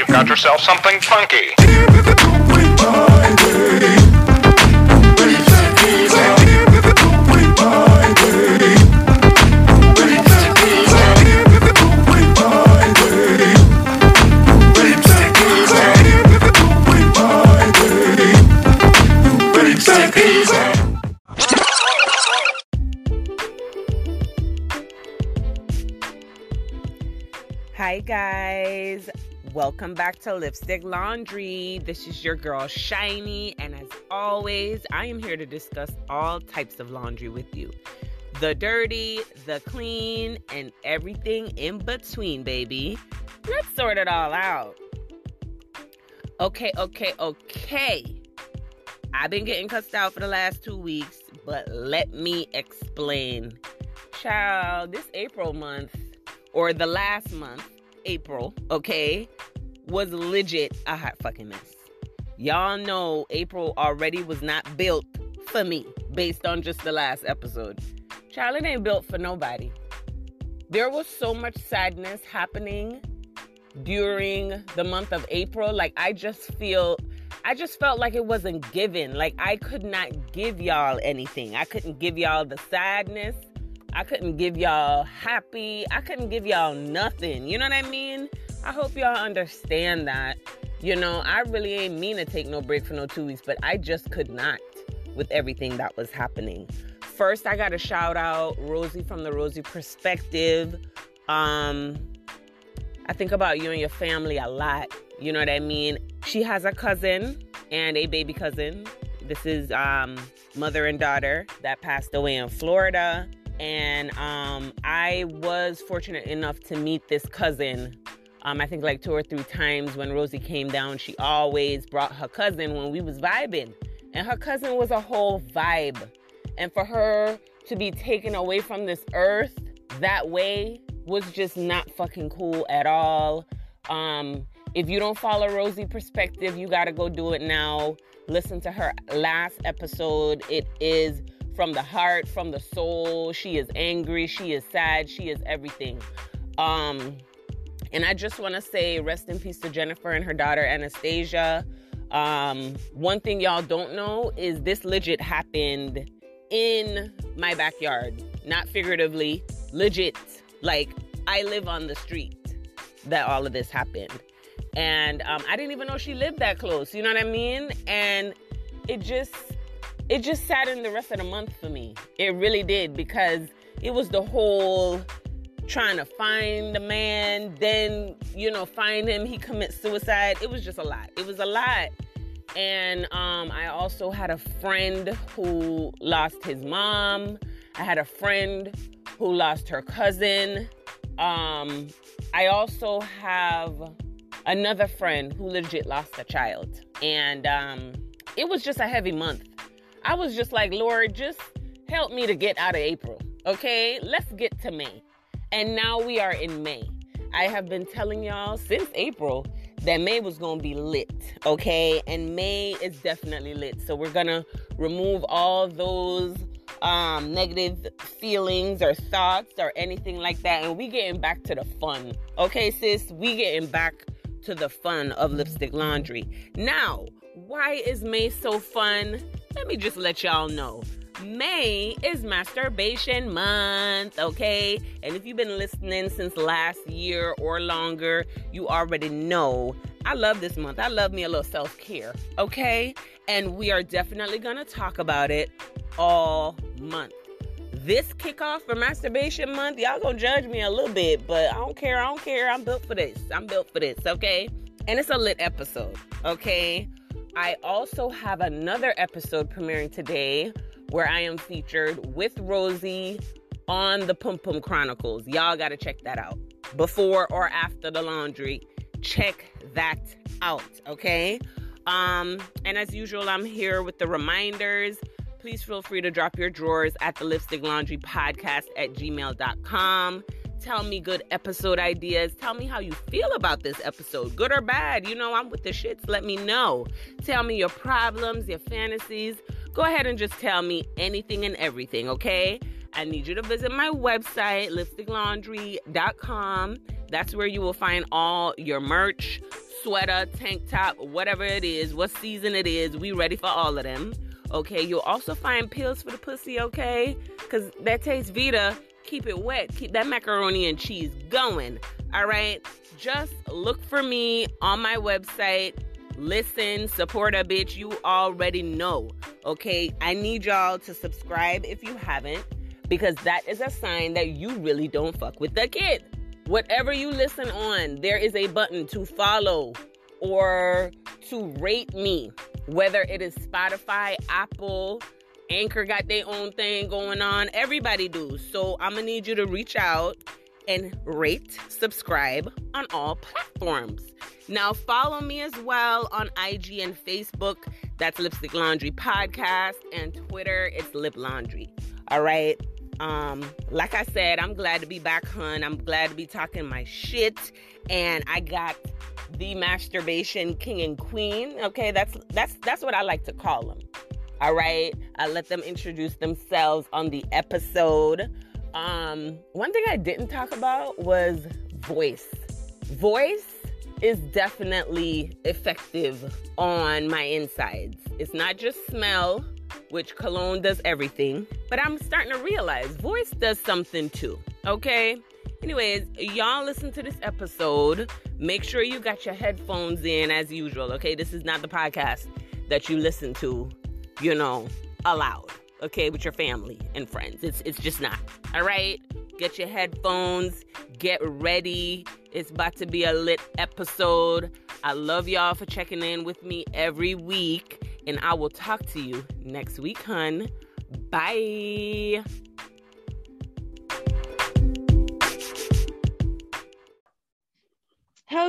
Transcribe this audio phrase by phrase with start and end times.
[0.00, 1.52] you've got yourself something funky.
[27.76, 29.10] Hi, guys.
[29.54, 31.80] Welcome back to Lipstick Laundry.
[31.84, 36.78] This is your girl, Shyni, and as always, I am here to discuss all types
[36.78, 37.72] of laundry with you
[38.38, 42.96] the dirty, the clean, and everything in between, baby.
[43.48, 44.78] Let's sort it all out.
[46.38, 48.04] Okay, okay, okay.
[49.12, 53.58] I've been getting cussed out for the last two weeks, but let me explain.
[54.12, 55.96] Child, this April month,
[56.52, 59.28] or the last month, April, okay,
[59.88, 61.74] was legit a hot fucking mess.
[62.36, 65.04] Y'all know April already was not built
[65.46, 67.78] for me based on just the last episode.
[68.32, 69.70] It ain't built for nobody.
[70.70, 73.00] There was so much sadness happening
[73.82, 75.72] during the month of April.
[75.74, 76.96] Like, I just feel,
[77.44, 79.14] I just felt like it wasn't given.
[79.14, 81.56] Like, I could not give y'all anything.
[81.56, 83.36] I couldn't give y'all the sadness.
[83.92, 85.84] I couldn't give y'all happy.
[85.90, 87.48] I couldn't give y'all nothing.
[87.48, 88.28] You know what I mean?
[88.64, 90.38] I hope y'all understand that.
[90.80, 93.58] You know, I really ain't mean to take no break for no two weeks, but
[93.62, 94.60] I just could not
[95.14, 96.68] with everything that was happening.
[97.02, 100.78] First, I got to shout out Rosie from the Rosie Perspective.
[101.28, 101.98] Um,
[103.06, 104.88] I think about you and your family a lot.
[105.18, 105.98] You know what I mean?
[106.24, 108.86] She has a cousin and a baby cousin.
[109.22, 110.16] This is um,
[110.56, 113.28] mother and daughter that passed away in Florida
[113.60, 117.96] and um, I was fortunate enough to meet this cousin.
[118.42, 122.12] Um, I think like two or three times when Rosie came down, she always brought
[122.12, 123.74] her cousin when we was vibing,
[124.14, 126.10] and her cousin was a whole vibe.
[126.58, 129.54] And for her to be taken away from this earth
[129.98, 133.44] that way was just not fucking cool at all.
[133.88, 137.96] Um, if you don't follow Rosie Perspective, you gotta go do it now.
[138.28, 140.42] Listen to her last episode.
[140.48, 141.22] It is
[141.54, 143.32] from the heart, from the soul.
[143.32, 146.00] She is angry, she is sad, she is everything.
[146.58, 147.16] Um,
[147.92, 151.64] and I just want to say rest in peace to Jennifer and her daughter Anastasia.
[152.10, 156.10] Um, one thing y'all don't know is this legit happened
[156.50, 160.16] in my backyard, not figuratively, legit.
[160.62, 160.90] Like
[161.26, 162.36] I live on the street
[163.06, 164.12] that all of this happened.
[164.76, 166.94] And um, I didn't even know she lived that close.
[166.94, 167.70] You know what I mean?
[167.86, 168.34] And
[168.88, 169.34] it just
[170.10, 171.94] it just sat in the rest of the month for me.
[172.18, 173.48] It really did because
[173.80, 175.00] it was the whole
[175.68, 180.36] trying to find the man, then, you know, find him, he commits suicide.
[180.42, 181.10] It was just a lot.
[181.16, 181.90] It was a lot.
[182.56, 187.38] And um, I also had a friend who lost his mom.
[187.76, 188.74] I had a friend
[189.16, 190.68] who lost her cousin.
[191.18, 191.86] Um,
[192.34, 193.92] I also have
[194.44, 196.80] another friend who legit lost a child.
[197.00, 197.92] And um,
[198.36, 199.44] it was just a heavy month.
[200.04, 201.40] I was just like, Lord, just
[201.88, 203.20] help me to get out of April.
[203.46, 205.02] Okay, let's get to May.
[205.52, 206.88] And now we are in May.
[207.34, 209.46] I have been telling y'all since April
[209.82, 212.02] that May was to be lit, okay?
[212.06, 213.80] And May is definitely lit.
[213.86, 214.44] So we're to
[214.78, 216.36] remove all those
[216.82, 220.64] um, negative feelings or thoughts or anything like that.
[220.64, 223.10] And we getting back to the fun, okay, sis?
[223.10, 224.06] We getting back
[224.42, 226.28] to the fun of lipstick laundry.
[226.56, 229.22] Now, why is May so fun?
[229.56, 230.82] Let me just let y'all know.
[231.24, 234.78] May is masturbation month, okay?
[235.02, 239.74] And if you've been listening since last year or longer, you already know
[240.06, 240.78] I love this month.
[240.78, 242.94] I love me a little self care, okay?
[243.28, 245.50] And we are definitely gonna talk about it
[245.98, 247.12] all month.
[247.72, 251.76] This kickoff for masturbation month, y'all gonna judge me a little bit, but I don't
[251.76, 252.00] care.
[252.00, 252.50] I don't care.
[252.50, 253.18] I'm built for this.
[253.34, 254.48] I'm built for this, okay?
[254.86, 256.88] And it's a lit episode, okay?
[257.36, 260.52] I also have another episode premiering today
[260.90, 263.20] where I am featured with Rosie
[263.68, 265.26] on the Pum Pum Chronicles.
[265.26, 266.38] Y'all got to check that out.
[266.76, 268.60] Before or after the laundry,
[269.00, 269.44] check
[269.74, 270.00] that
[270.42, 271.40] out, okay?
[271.86, 274.96] Um, and as usual, I'm here with the reminders.
[275.38, 280.24] Please feel free to drop your drawers at the Lipstick Laundry Podcast at gmail.com.
[280.60, 282.34] Tell me good episode ideas.
[282.34, 285.08] Tell me how you feel about this episode, good or bad.
[285.08, 286.06] You know, I'm with the shits.
[286.06, 286.86] Let me know.
[287.24, 289.36] Tell me your problems, your fantasies.
[289.72, 292.60] Go ahead and just tell me anything and everything, okay?
[292.92, 296.76] I need you to visit my website, lipsticklaundry.com.
[297.10, 299.40] That's where you will find all your merch,
[299.82, 302.98] sweater, tank top, whatever it is, what season it is.
[302.98, 304.12] We ready for all of them.
[304.52, 307.16] Okay, you'll also find pills for the pussy, okay?
[307.38, 308.76] Because that tastes Vita.
[309.10, 309.74] Keep it wet.
[309.74, 311.80] Keep that macaroni and cheese going.
[312.14, 312.64] All right.
[312.96, 315.74] Just look for me on my website.
[316.16, 317.76] Listen, support a bitch.
[317.76, 319.10] You already know.
[319.44, 319.90] Okay.
[320.00, 322.44] I need y'all to subscribe if you haven't,
[322.88, 326.04] because that is a sign that you really don't fuck with the kid.
[326.46, 329.72] Whatever you listen on, there is a button to follow
[330.20, 330.92] or
[331.30, 332.30] to rate me,
[332.66, 335.02] whether it is Spotify, Apple,
[335.50, 337.50] Anchor got their own thing going on.
[337.52, 338.38] Everybody do.
[338.38, 340.16] So I'm gonna need you to reach out
[340.68, 344.02] and rate, subscribe on all platforms.
[344.48, 347.56] Now follow me as well on IG and Facebook.
[347.98, 350.70] That's Lipstick Laundry Podcast and Twitter.
[350.74, 351.68] It's Lip Laundry.
[352.08, 352.60] All right.
[353.00, 355.64] Um, like I said, I'm glad to be back, hun.
[355.64, 357.52] I'm glad to be talking my shit.
[357.88, 358.76] And I got
[359.38, 361.58] the masturbation king and queen.
[361.60, 363.78] Okay, that's that's that's what I like to call them.
[364.40, 364.94] All right.
[365.18, 368.34] I let them introduce themselves on the episode.
[368.72, 371.46] Um, one thing I didn't talk about was
[371.80, 372.26] voice.
[372.84, 373.54] Voice
[374.00, 377.98] is definitely effective on my insides.
[378.18, 379.44] It's not just smell,
[379.90, 384.38] which cologne does everything, but I'm starting to realize voice does something too.
[384.66, 385.20] Okay?
[385.62, 388.10] Anyways, y'all listen to this episode.
[388.38, 390.92] Make sure you got your headphones in as usual.
[390.92, 391.14] Okay?
[391.14, 392.26] This is not the podcast
[392.70, 393.70] that you listen to
[394.20, 394.68] you know,
[395.04, 395.50] allowed,
[395.82, 397.42] okay, with your family and friends.
[397.42, 398.18] It's it's just not.
[398.54, 399.00] All right?
[399.38, 400.64] Get your headphones,
[400.98, 402.06] get ready.
[402.30, 404.52] It's about to be a lit episode.
[404.84, 409.00] I love y'all for checking in with me every week, and I will talk to
[409.00, 410.48] you next week, hun.
[411.10, 412.22] Bye.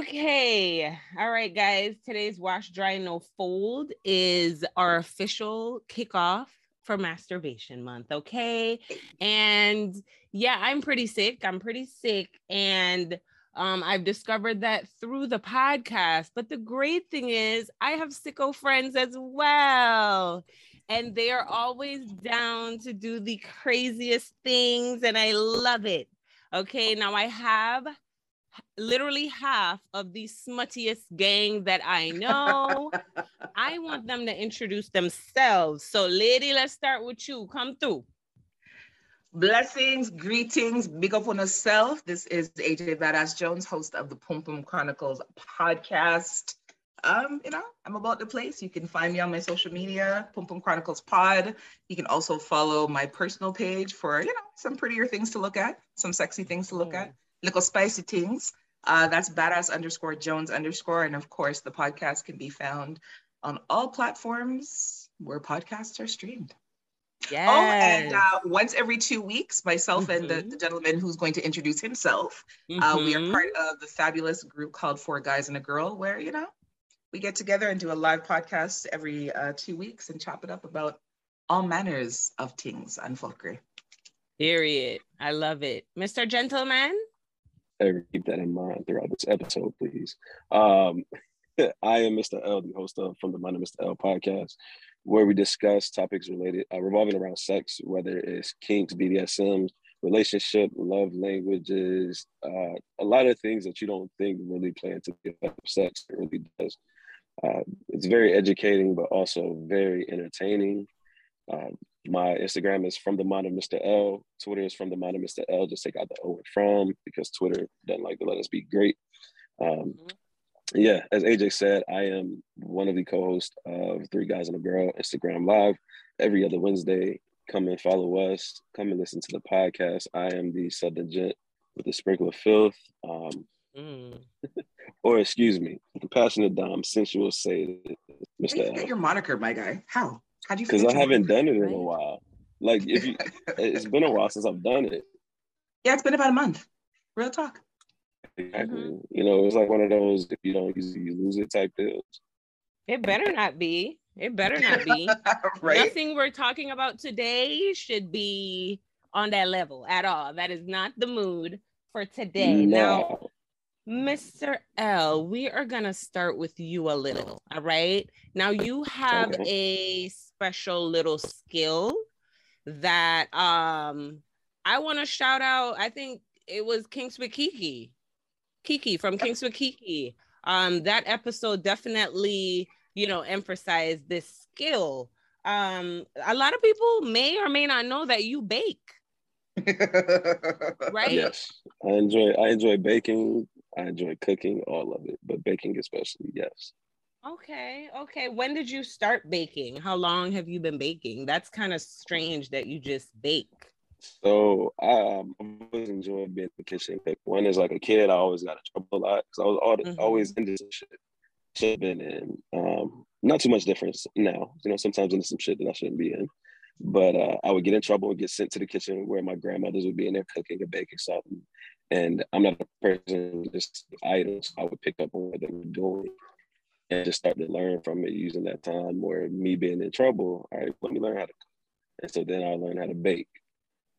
[0.01, 0.97] Okay.
[1.19, 1.93] All right, guys.
[2.03, 6.47] Today's Wash Dry No Fold is our official kickoff
[6.81, 8.11] for Masturbation Month.
[8.11, 8.79] Okay.
[9.19, 9.95] And
[10.31, 11.45] yeah, I'm pretty sick.
[11.45, 12.29] I'm pretty sick.
[12.49, 13.19] And
[13.55, 16.31] um, I've discovered that through the podcast.
[16.33, 20.43] But the great thing is, I have sicko friends as well.
[20.89, 25.03] And they are always down to do the craziest things.
[25.03, 26.07] And I love it.
[26.51, 26.95] Okay.
[26.95, 27.85] Now I have
[28.77, 32.91] literally half of the smuttiest gang that I know.
[33.55, 35.83] I want them to introduce themselves.
[35.85, 37.47] So, lady, let's start with you.
[37.51, 38.03] Come through.
[39.33, 42.03] Blessings, greetings, big up on yourself.
[42.03, 45.21] This is AJ Badass Jones, host of the Pum Pum Chronicles
[45.57, 46.55] podcast.
[47.03, 48.61] Um, you know, I'm about the place.
[48.61, 51.55] You can find me on my social media, Pum Pum Chronicles Pod.
[51.87, 55.55] You can also follow my personal page for, you know, some prettier things to look
[55.55, 58.53] at, some sexy things to look at little spicy things.
[58.83, 61.03] Uh, that's badass underscore Jones underscore.
[61.03, 62.99] And of course, the podcast can be found
[63.43, 66.53] on all platforms where podcasts are streamed.
[67.29, 67.49] Yes.
[67.49, 70.11] Oh, and uh, once every two weeks, myself mm-hmm.
[70.11, 70.49] and the, mm-hmm.
[70.49, 72.81] the, gentleman who's going to introduce himself, mm-hmm.
[72.81, 73.31] uh, we are mm-hmm.
[73.31, 76.47] part of the fabulous group called Four Guys and a Girl, where, you know,
[77.13, 80.49] we get together and do a live podcast every uh, two weeks and chop it
[80.49, 80.99] up about
[81.49, 83.59] all manners of things and folklore.
[84.39, 85.01] Period.
[85.19, 85.85] I love it.
[85.97, 86.27] Mr.
[86.27, 86.97] Gentleman?
[87.81, 90.15] Ever keep that in mind throughout this episode, please.
[90.51, 91.03] Um,
[91.83, 92.39] I am Mr.
[92.43, 93.83] L, the host of From the Mind of Mr.
[93.85, 94.55] L podcast,
[95.03, 99.67] where we discuss topics related uh, revolving around sex, whether it's kinks, BDSM,
[100.01, 105.13] relationship, love languages, uh, a lot of things that you don't think really play into
[105.23, 106.05] the effect of sex.
[106.09, 106.77] It really does.
[107.43, 110.87] Uh, it's very educating, but also very entertaining.
[111.51, 113.79] Um, my Instagram is from the mind of Mr.
[113.83, 114.25] L.
[114.43, 115.43] Twitter is from the mind of Mr.
[115.49, 115.67] L.
[115.67, 118.61] Just take out the O and from because Twitter doesn't like to let us be
[118.61, 118.97] great.
[119.61, 120.07] Um, mm-hmm.
[120.73, 124.59] Yeah, as AJ said, I am one of the co-hosts of Three Guys and a
[124.59, 125.75] Girl Instagram Live
[126.17, 127.19] every other Wednesday.
[127.51, 128.61] Come and follow us.
[128.75, 130.07] Come and listen to the podcast.
[130.13, 131.35] I am the Southern Gent
[131.75, 132.75] with a sprinkle of filth.
[133.03, 133.45] Um,
[133.77, 134.17] mm.
[135.03, 137.77] or excuse me, the passionate dom, sensual say,
[138.41, 138.57] Mr.
[138.57, 139.83] Where you get your moniker, my guy?
[139.87, 140.21] How?
[140.47, 140.67] How do you?
[140.67, 142.21] Because I haven't done it in a while.
[142.59, 143.15] Like if you,
[143.57, 145.03] it's been a while since I've done it.
[145.83, 146.65] Yeah, it's been about a month.
[147.15, 147.59] Real talk.
[148.37, 148.81] Exactly.
[148.81, 148.97] Mm-hmm.
[149.09, 151.51] You know, it's like one of those if you don't use it, you lose it
[151.51, 152.05] type deals.
[152.87, 153.99] It better not be.
[154.15, 155.09] It better not be.
[155.61, 155.79] right?
[155.79, 158.81] Nothing we're talking about today should be
[159.13, 160.33] on that level at all.
[160.33, 161.59] That is not the mood
[161.91, 162.65] for today.
[162.65, 162.77] No.
[162.77, 163.19] Now,
[163.87, 164.57] Mr.
[164.77, 167.41] L, we are going to start with you a little.
[167.53, 168.09] All right.
[168.35, 171.93] Now, you have a special little skill
[172.65, 174.19] that um
[174.65, 175.75] I want to shout out.
[175.79, 177.91] I think it was Kinks with Kiki.
[178.63, 180.15] Kiki from Kinks with Kiki.
[180.43, 185.09] Um, that episode definitely, you know, emphasized this skill.
[185.45, 188.93] Um, a lot of people may or may not know that you bake,
[190.91, 191.11] right?
[191.11, 191.51] Yes,
[191.83, 192.31] I enjoy.
[192.31, 193.47] I enjoy baking.
[193.77, 196.31] I enjoy cooking, all of it, but baking especially.
[196.33, 196.73] Yes.
[197.25, 198.29] Okay, okay.
[198.29, 199.75] When did you start baking?
[199.77, 201.25] How long have you been baking?
[201.25, 203.71] That's kind of strange that you just bake.
[204.23, 206.99] So um, I always enjoy being in the kitchen.
[207.05, 209.45] Like, one is like a kid, I always got in trouble a lot because I
[209.45, 210.89] was always into some shit.
[211.55, 212.37] Should have been in.
[212.53, 214.53] Um, not too much difference now.
[214.63, 216.27] You know, sometimes into some shit that I shouldn't be in.
[216.79, 219.35] But uh, I would get in trouble and get sent to the kitchen where my
[219.35, 221.41] grandmothers would be in there cooking and baking something.
[221.91, 224.53] And I'm not a person just items.
[224.57, 226.09] I would pick up on what they were doing
[226.89, 230.47] and just start to learn from it using that time where me being in trouble,
[230.51, 231.47] all right, let me learn how to cook.
[232.03, 233.29] And so then I learned how to bake.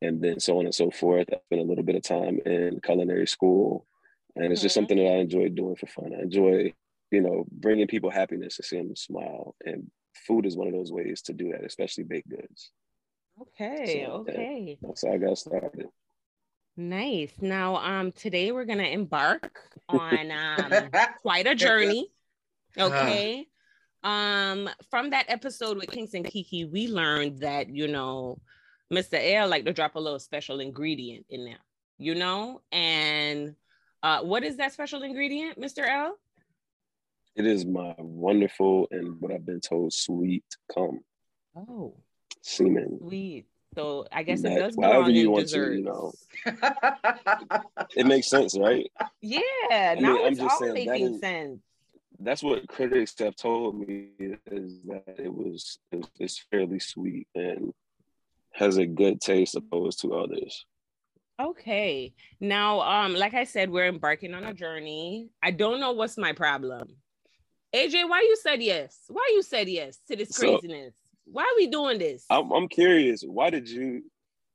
[0.02, 1.28] And then so on and so forth.
[1.32, 3.86] I spent a little bit of time in culinary school.
[4.36, 4.80] And it's just Mhm.
[4.80, 6.14] something that I enjoy doing for fun.
[6.14, 6.74] I enjoy,
[7.10, 9.54] you know, bringing people happiness and seeing them smile.
[9.64, 12.70] And food is one of those ways to do that, especially baked goods.
[13.40, 14.08] Okay, So, yeah.
[14.34, 14.78] okay.
[14.82, 15.86] That's how I got started.
[16.76, 17.32] Nice.
[17.40, 20.90] Now, um, today we're gonna embark on um
[21.20, 22.08] quite a journey.
[22.78, 23.46] Okay.
[24.02, 28.38] Um, from that episode with Kinks with Kiki, we learned that you know,
[28.90, 29.18] Mr.
[29.20, 31.60] L like to drop a little special ingredient in there,
[31.98, 33.54] you know, and
[34.02, 35.86] uh, what is that special ingredient, Mr.
[35.86, 36.16] L?
[37.34, 41.00] It is my wonderful and what I've been told sweet cum
[41.56, 41.94] Oh,
[42.42, 42.98] semen.
[43.00, 43.46] sweet.
[43.74, 46.12] So I guess it does belong you in want to, you know.
[47.96, 48.90] It makes sense, right?
[49.22, 49.40] Yeah,
[49.94, 51.60] mean, now I'm just all saying making is- sense.
[52.20, 54.08] That's what critics have told me
[54.46, 57.72] is that it was it's, it's fairly sweet and
[58.52, 60.64] has a good taste opposed to others.
[61.40, 62.12] Okay.
[62.38, 65.30] Now, um, like I said, we're embarking on a journey.
[65.42, 66.88] I don't know what's my problem.
[67.74, 68.98] AJ, why you said yes?
[69.08, 70.94] Why you said yes to this So- craziness?
[71.24, 72.26] why are we doing this?
[72.28, 73.22] I'm I'm curious.
[73.22, 74.02] Why did you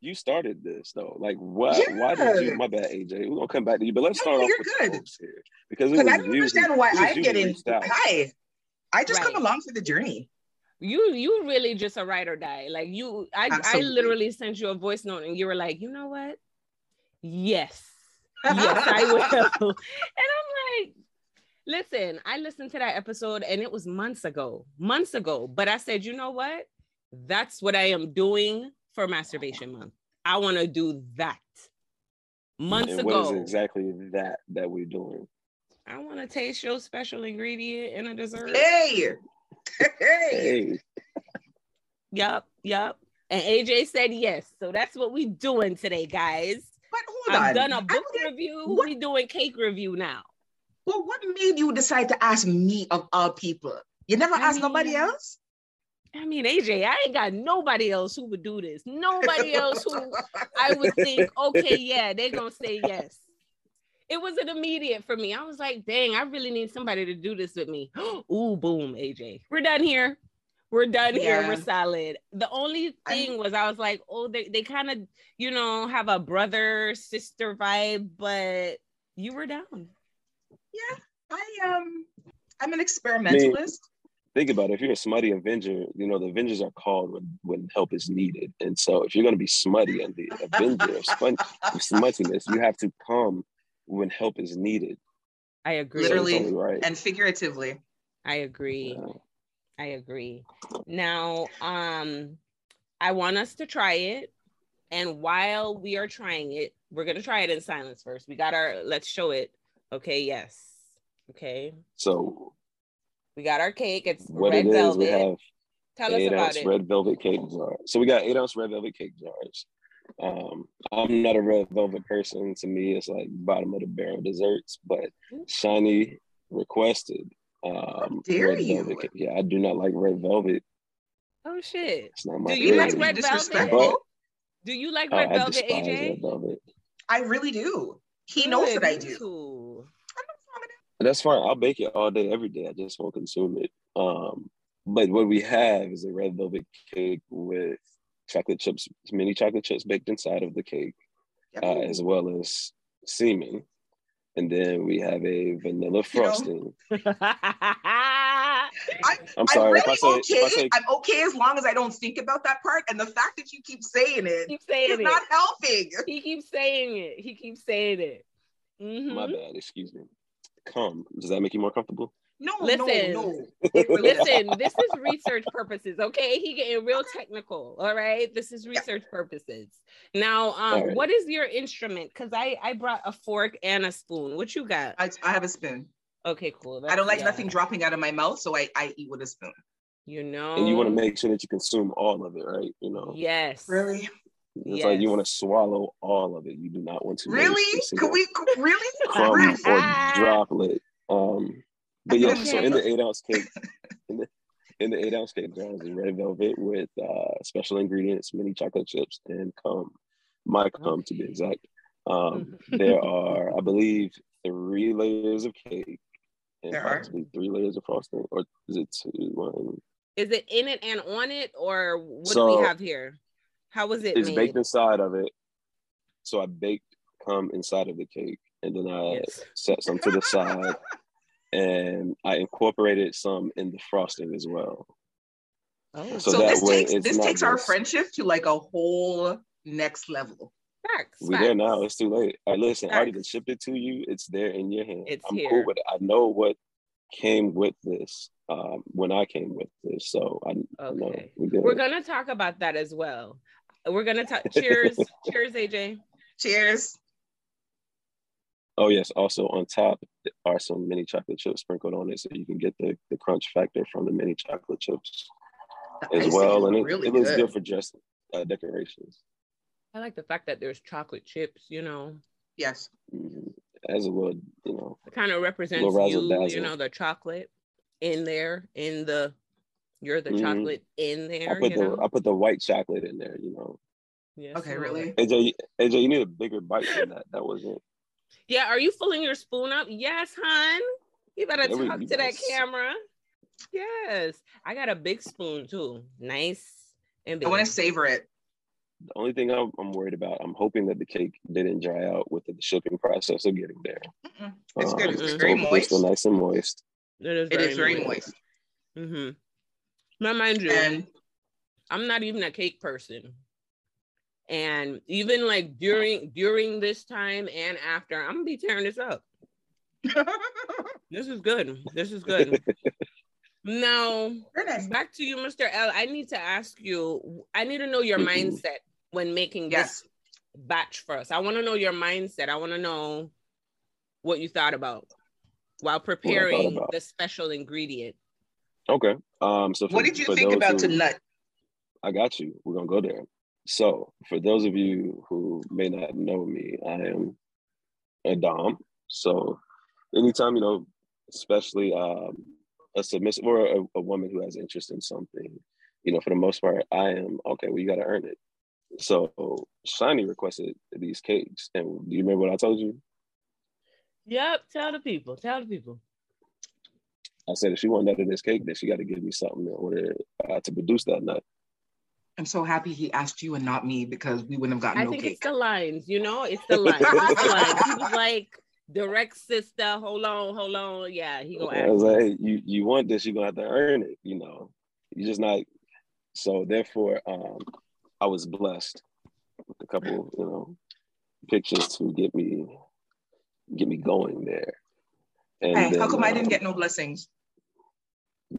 [0.01, 1.17] you started this though?
[1.19, 1.77] Like what?
[1.93, 2.55] Why did you?
[2.55, 3.27] My bad, AJ.
[3.27, 4.91] We're gonna come back to you, but let's No, start off you're with good.
[5.19, 7.63] here because it Because was I don't you understand why I'm you who getting reached
[7.67, 8.31] hi.
[8.93, 10.29] I just come along for the journey.
[10.79, 12.67] you you really just a ride or die.
[12.69, 15.89] Like you, I I literally sent you a voice note and you were like, you
[15.89, 16.37] know what?
[17.23, 17.81] Yes,
[18.43, 19.21] yes, I will.
[19.21, 20.36] and I'm like,
[21.67, 25.47] listen, I listened to that episode and it was months ago, months ago.
[25.47, 26.65] But I said, you know what?
[27.11, 29.93] That's what I am doing for masturbation month.
[30.25, 31.37] I want to do that.
[32.59, 35.27] Months and what is ago, exactly that that we're doing?
[35.85, 38.49] I want to taste your special ingredient in a dessert.
[38.55, 39.13] Hey,
[39.79, 40.79] hey, Hey,
[42.11, 42.99] Yup, yup.
[43.29, 44.51] And AJ said yes.
[44.59, 46.63] So that's what we're doing today, guys.
[46.91, 47.55] but hold I've on.
[47.55, 48.63] done a book don't- review.
[48.65, 50.21] what- We doing cake review now.
[50.87, 53.77] Well, what made you decide to ask me of all people?
[54.07, 55.37] You never I asked nobody else?
[56.15, 58.83] I mean, AJ, I ain't got nobody else who would do this.
[58.85, 60.13] Nobody else who
[60.57, 63.17] I would think, okay, yeah, they're gonna say yes.
[64.07, 65.33] It was an immediate for me.
[65.33, 67.91] I was like, dang, I really need somebody to do this with me.
[68.31, 69.41] Ooh, boom, AJ.
[69.51, 70.17] We're done here.
[70.71, 71.45] We're done here.
[71.45, 72.17] We're solid.
[72.31, 74.99] The only I'm- thing was I was like, oh, they, they kind of,
[75.37, 78.77] you know, have a brother sister vibe, but
[79.17, 79.89] you were down.
[80.73, 80.97] Yeah,
[81.31, 82.05] I um,
[82.59, 83.79] I'm an experimentalist.
[84.33, 84.73] think about it.
[84.73, 88.09] If you're a smutty Avenger, you know the Avengers are called when when help is
[88.09, 88.53] needed.
[88.59, 92.47] And so, if you're going to be smutty and the Avenger of, spun- of smuttiness,
[92.47, 93.43] you have to come
[93.85, 94.97] when help is needed.
[95.65, 96.03] I agree.
[96.03, 96.79] Literally, only right.
[96.83, 97.81] and figuratively.
[98.23, 98.97] I agree.
[98.99, 99.13] Yeah.
[99.79, 100.43] I agree.
[100.85, 102.37] Now, um,
[102.99, 104.33] I want us to try it.
[104.89, 108.27] And while we are trying it, we're gonna try it in silence first.
[108.27, 109.51] We got our let's show it.
[109.91, 110.61] Okay, yes.
[111.31, 111.73] Okay.
[111.95, 112.53] So
[113.35, 114.03] We got our cake.
[114.07, 114.97] It's what red it is, velvet.
[114.99, 115.35] we have
[115.97, 116.65] Tell us eight about ounce it.
[116.67, 117.75] red velvet cake jar.
[117.85, 119.65] So we got eight ounce red velvet cake jars.
[120.21, 122.53] Um, I'm not a red velvet person.
[122.59, 124.79] To me, it's like bottom of the barrel desserts.
[124.85, 125.09] But
[125.47, 126.17] Shyni
[126.49, 127.29] requested
[127.65, 128.75] um, dare red you.
[128.83, 129.11] velvet cake.
[129.15, 130.63] Yeah, I do not like red velvet.
[131.45, 132.05] Oh shit.
[132.13, 133.79] It's not my Do you like red Disrespectful.
[133.79, 133.97] velvet?
[134.65, 136.09] Do you like Oh, red I velvet, despise AJ?
[136.09, 136.59] red velvet.
[137.09, 137.99] I really do.
[138.27, 139.87] He knows Good, that I do.
[140.99, 141.41] That's fine.
[141.41, 142.67] I'll bake it all day, every day.
[142.67, 143.71] I just won't consume it.
[143.95, 144.49] Um,
[144.85, 147.79] but what we have is a red velvet cake with
[148.27, 150.95] chocolate chips, mini chocolate chips baked inside of the cake,
[151.53, 151.63] Yep.
[151.63, 152.73] uh, as well as
[153.05, 153.63] semen.
[154.35, 156.73] And then we have a vanilla frosting.
[159.03, 160.33] I, I'm I'm sorry really if I say okay.
[160.33, 162.83] if I say I'm okay as long as I don't think about that part.
[162.89, 165.03] And the fact that you keep saying it keep is saying it.
[165.03, 165.91] not helping.
[166.05, 167.19] He keeps saying it.
[167.19, 168.25] He keeps saying it.
[168.81, 169.13] Mhm.
[169.13, 169.55] My bad.
[169.55, 170.03] Excuse me.
[170.65, 171.05] Come.
[171.19, 172.13] Does that make you more comfortable?
[172.39, 173.13] No, Listen.
[173.13, 173.47] no, no.
[173.89, 176.39] Listen, this is research purposes, okay?
[176.39, 177.75] He getting real technical.
[177.79, 178.33] All right.
[178.33, 179.67] This is research purposes.
[180.13, 180.95] Now, um, All right.
[180.95, 182.11] what is your instrument?
[182.13, 184.37] Because I I brought a fork and a spoon.
[184.37, 184.95] What you got?
[184.99, 185.87] I, I have a spoon.
[186.27, 186.85] Okay, cool.
[186.87, 187.25] I don't like Yeah.
[187.25, 189.53] nothing dropping out of my mouth, so I, I eat with a spoon.
[190.05, 190.55] You know.
[190.55, 192.73] And you want to make sure that you consume all of it, right?
[192.81, 193.65] You know, Yes.
[193.67, 194.09] Really?
[194.65, 196.57] it's like you want to swallow all of it.
[196.57, 197.29] You do not want to.
[197.29, 197.79] Really?
[197.79, 198.27] a single Could we?
[198.61, 198.91] Really?
[199.07, 200.81] crumb or droplet.
[201.09, 201.63] Um,
[202.05, 203.47] but yeah, so in the eight ounce cake,
[204.09, 204.27] in the
[204.79, 208.87] in the eight ounce cake, Jones is red velvet with uh, special ingredients, mini chocolate
[208.87, 209.91] chips, and cum.
[210.45, 211.67] My cum to be exact.
[212.05, 214.11] Um, there are, I believe,
[214.45, 215.99] three layers of cake
[216.67, 217.03] and There are?
[217.33, 219.11] three layers of frosting, or is it two?
[219.33, 219.77] One?
[220.15, 223.17] Is it in it and on it, or what do we have here?
[223.69, 224.35] How was it It's made?
[224.35, 225.29] baked inside of it.
[226.23, 226.95] So I baked
[227.27, 229.43] cum inside of the cake, and then I Yes.
[229.53, 230.75] set some to the side,
[231.53, 234.87] and I incorporated some in the frosting as well.
[235.93, 238.57] Oh, So So, that this way takes this not takes our friendship to like a
[238.59, 240.51] whole next level.
[240.97, 241.17] Facts.
[241.21, 241.83] We there now.
[241.83, 242.37] It's too late.
[242.45, 243.27] All right, listen, I already Facts.
[243.27, 244.05] shipped it to you.
[244.07, 245.05] It's there in your hand.
[245.07, 245.49] It's I'm here.
[245.49, 245.83] cool with it.
[245.89, 246.55] I know what
[247.13, 250.51] came with this um, when I came with this, so I,
[250.83, 251.31] I know Okay.
[251.37, 251.61] we good.
[251.63, 253.39] We're gonna talk about that as well.
[253.85, 254.43] We're gonna talk.
[254.51, 254.97] Cheers,
[255.31, 255.99] cheers, AJ.
[256.39, 256.97] Cheers.
[258.77, 259.09] Oh yes.
[259.11, 259.99] Also on top
[260.45, 263.49] are some mini chocolate chips sprinkled on it, so you can get the, the crunch
[263.53, 265.27] factor from the mini chocolate chips
[266.11, 267.51] The as well, and it, really it looks good.
[267.51, 267.95] for just
[268.33, 269.17] uh, decorations.
[269.97, 271.63] I like the fact that there's chocolate chips.
[271.69, 272.15] You know,
[272.55, 272.89] Yes.
[273.13, 273.53] Mhm.
[273.89, 276.29] As a little, you know, it kind of represents Little razzle you.
[276.29, 276.49] dazzle.
[276.49, 277.49] You know, the chocolate
[278.01, 279.33] in there, in the
[280.01, 280.39] you're the Mhm.
[280.39, 281.49] chocolate in there.
[281.49, 281.99] I put you the know.
[282.01, 283.37] I put the white chocolate in there.
[283.39, 283.79] You know,
[284.35, 284.81] Yes, Okay, Lord.
[284.81, 285.13] really?
[285.17, 287.25] AJ, AJ, you need a bigger bite than that.
[287.31, 287.81] That wasn't.
[288.47, 288.67] Yeah.
[288.67, 289.87] Are you filling your spoon up?
[289.89, 290.81] Yes, hon.
[291.35, 292.93] You better There talk you to that better camera.
[293.71, 296.03] Yes, I got a big spoon too.
[296.19, 296.93] Nice
[297.25, 297.47] and big.
[297.47, 298.29] I want to savor it.
[299.05, 302.31] The only thing I'm, I'm worried about, I'm hoping that the cake didn't dry out
[302.31, 304.01] with the shipping process of getting there.
[304.25, 304.53] Mm-mm.
[304.77, 305.11] It's good.
[305.11, 305.85] It's very so hopefully it's moist.
[305.85, 306.83] still nice and moist.
[307.19, 308.33] It is It is very moist.
[308.97, 309.29] Mm-hmm.
[310.19, 311.05] Now, mind you, And
[311.91, 313.33] I'm not even a cake person.
[314.49, 319.23] And even like during during this time and after, I'm gonna be tearing this up.
[321.09, 321.77] This is good.
[321.93, 322.61] This is good.
[323.63, 324.31] now,
[324.89, 325.65] back to you, Mr.
[325.71, 325.89] L.
[325.93, 327.45] I need to ask you.
[327.53, 328.79] I need to know your mindset
[329.17, 330.01] when making Yes.
[330.01, 330.09] this
[330.55, 331.31] batch for us.
[331.31, 332.49] I want to know your mindset.
[332.49, 333.31] I want to know
[334.21, 335.07] what you thought about
[335.81, 336.91] while preparing about.
[336.91, 338.15] the special ingredient.
[338.87, 339.15] Okay.
[339.41, 339.73] Um.
[339.73, 341.19] So for, What did you think about who- tonight?
[342.03, 342.61] I got you.
[342.63, 343.23] We're gonna go there.
[343.65, 347.35] So for those of you who may not know me, I am
[348.23, 348.77] a dom.
[349.07, 349.59] So
[350.15, 350.85] anytime you know,
[351.33, 352.45] especially um,
[352.95, 355.59] a submissive or a, a woman who has interest in something,
[356.03, 357.67] you know, for the most part, I am okay.
[357.67, 358.37] Well, you got to earn it.
[358.99, 362.99] So Shyni requested these cakes, and do you remember what I told you?
[364.27, 364.61] Yep.
[364.71, 365.35] Tell the people.
[365.37, 365.99] Tell the people.
[367.49, 369.31] I said if she wanted nut of this cake, then she got to give me
[369.31, 370.15] something in order
[370.49, 371.43] uh, to produce that nut.
[372.37, 375.05] I'm so happy he asked you and not me because we wouldn't have gotten I
[375.05, 375.31] no think cake.
[375.33, 377.01] it's the lines, you know, it's the lines.
[377.01, 377.81] It's the lines.
[377.85, 378.59] He was like,
[378.91, 381.13] direct sister, hold on, hold on.
[381.13, 383.63] Yeah, he gonna I was like, hey, you you want this, you're gonna have to
[383.63, 384.69] earn it, you know.
[385.15, 385.61] you're just not
[386.33, 387.57] so therefore um
[388.19, 389.01] I was blessed
[389.67, 390.75] with a couple, you know,
[391.49, 392.77] pictures to get me
[393.75, 394.73] get me going there.
[395.61, 397.27] And Hey, how then, come I didn't um, get no blessings?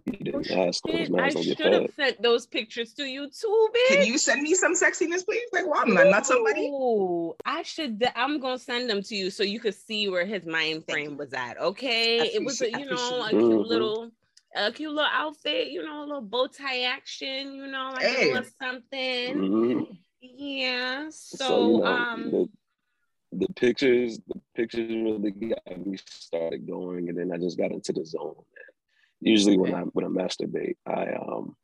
[0.04, 3.68] you didn't Oh, ask those shit, I should have sent those pictures to you too,
[3.74, 3.96] bitch.
[3.96, 5.48] Can you send me some sexiness, please?
[5.52, 6.66] Like, well, I'm not, not somebody.
[6.68, 8.04] Ooh, I should.
[8.14, 11.32] I'm gonna send them to you so you could see where his mind frame was
[11.32, 11.58] at.
[11.58, 13.54] Okay, it was, a, you know, a cute it.
[13.54, 13.66] Mhm.
[13.66, 14.10] little,
[14.54, 15.68] a cute little outfit.
[15.68, 17.54] You know, a little bow tie action.
[17.54, 18.30] You know, like Hey.
[18.30, 19.36] a little something.
[19.36, 19.98] Mhm.
[20.20, 21.08] Yeah.
[21.10, 22.48] So, So, you know, um, the,
[23.46, 27.92] the pictures, the pictures really got me started going, and then I just got into
[27.92, 28.34] the zone.
[29.20, 31.56] Usually, when I when I masturbate, I um,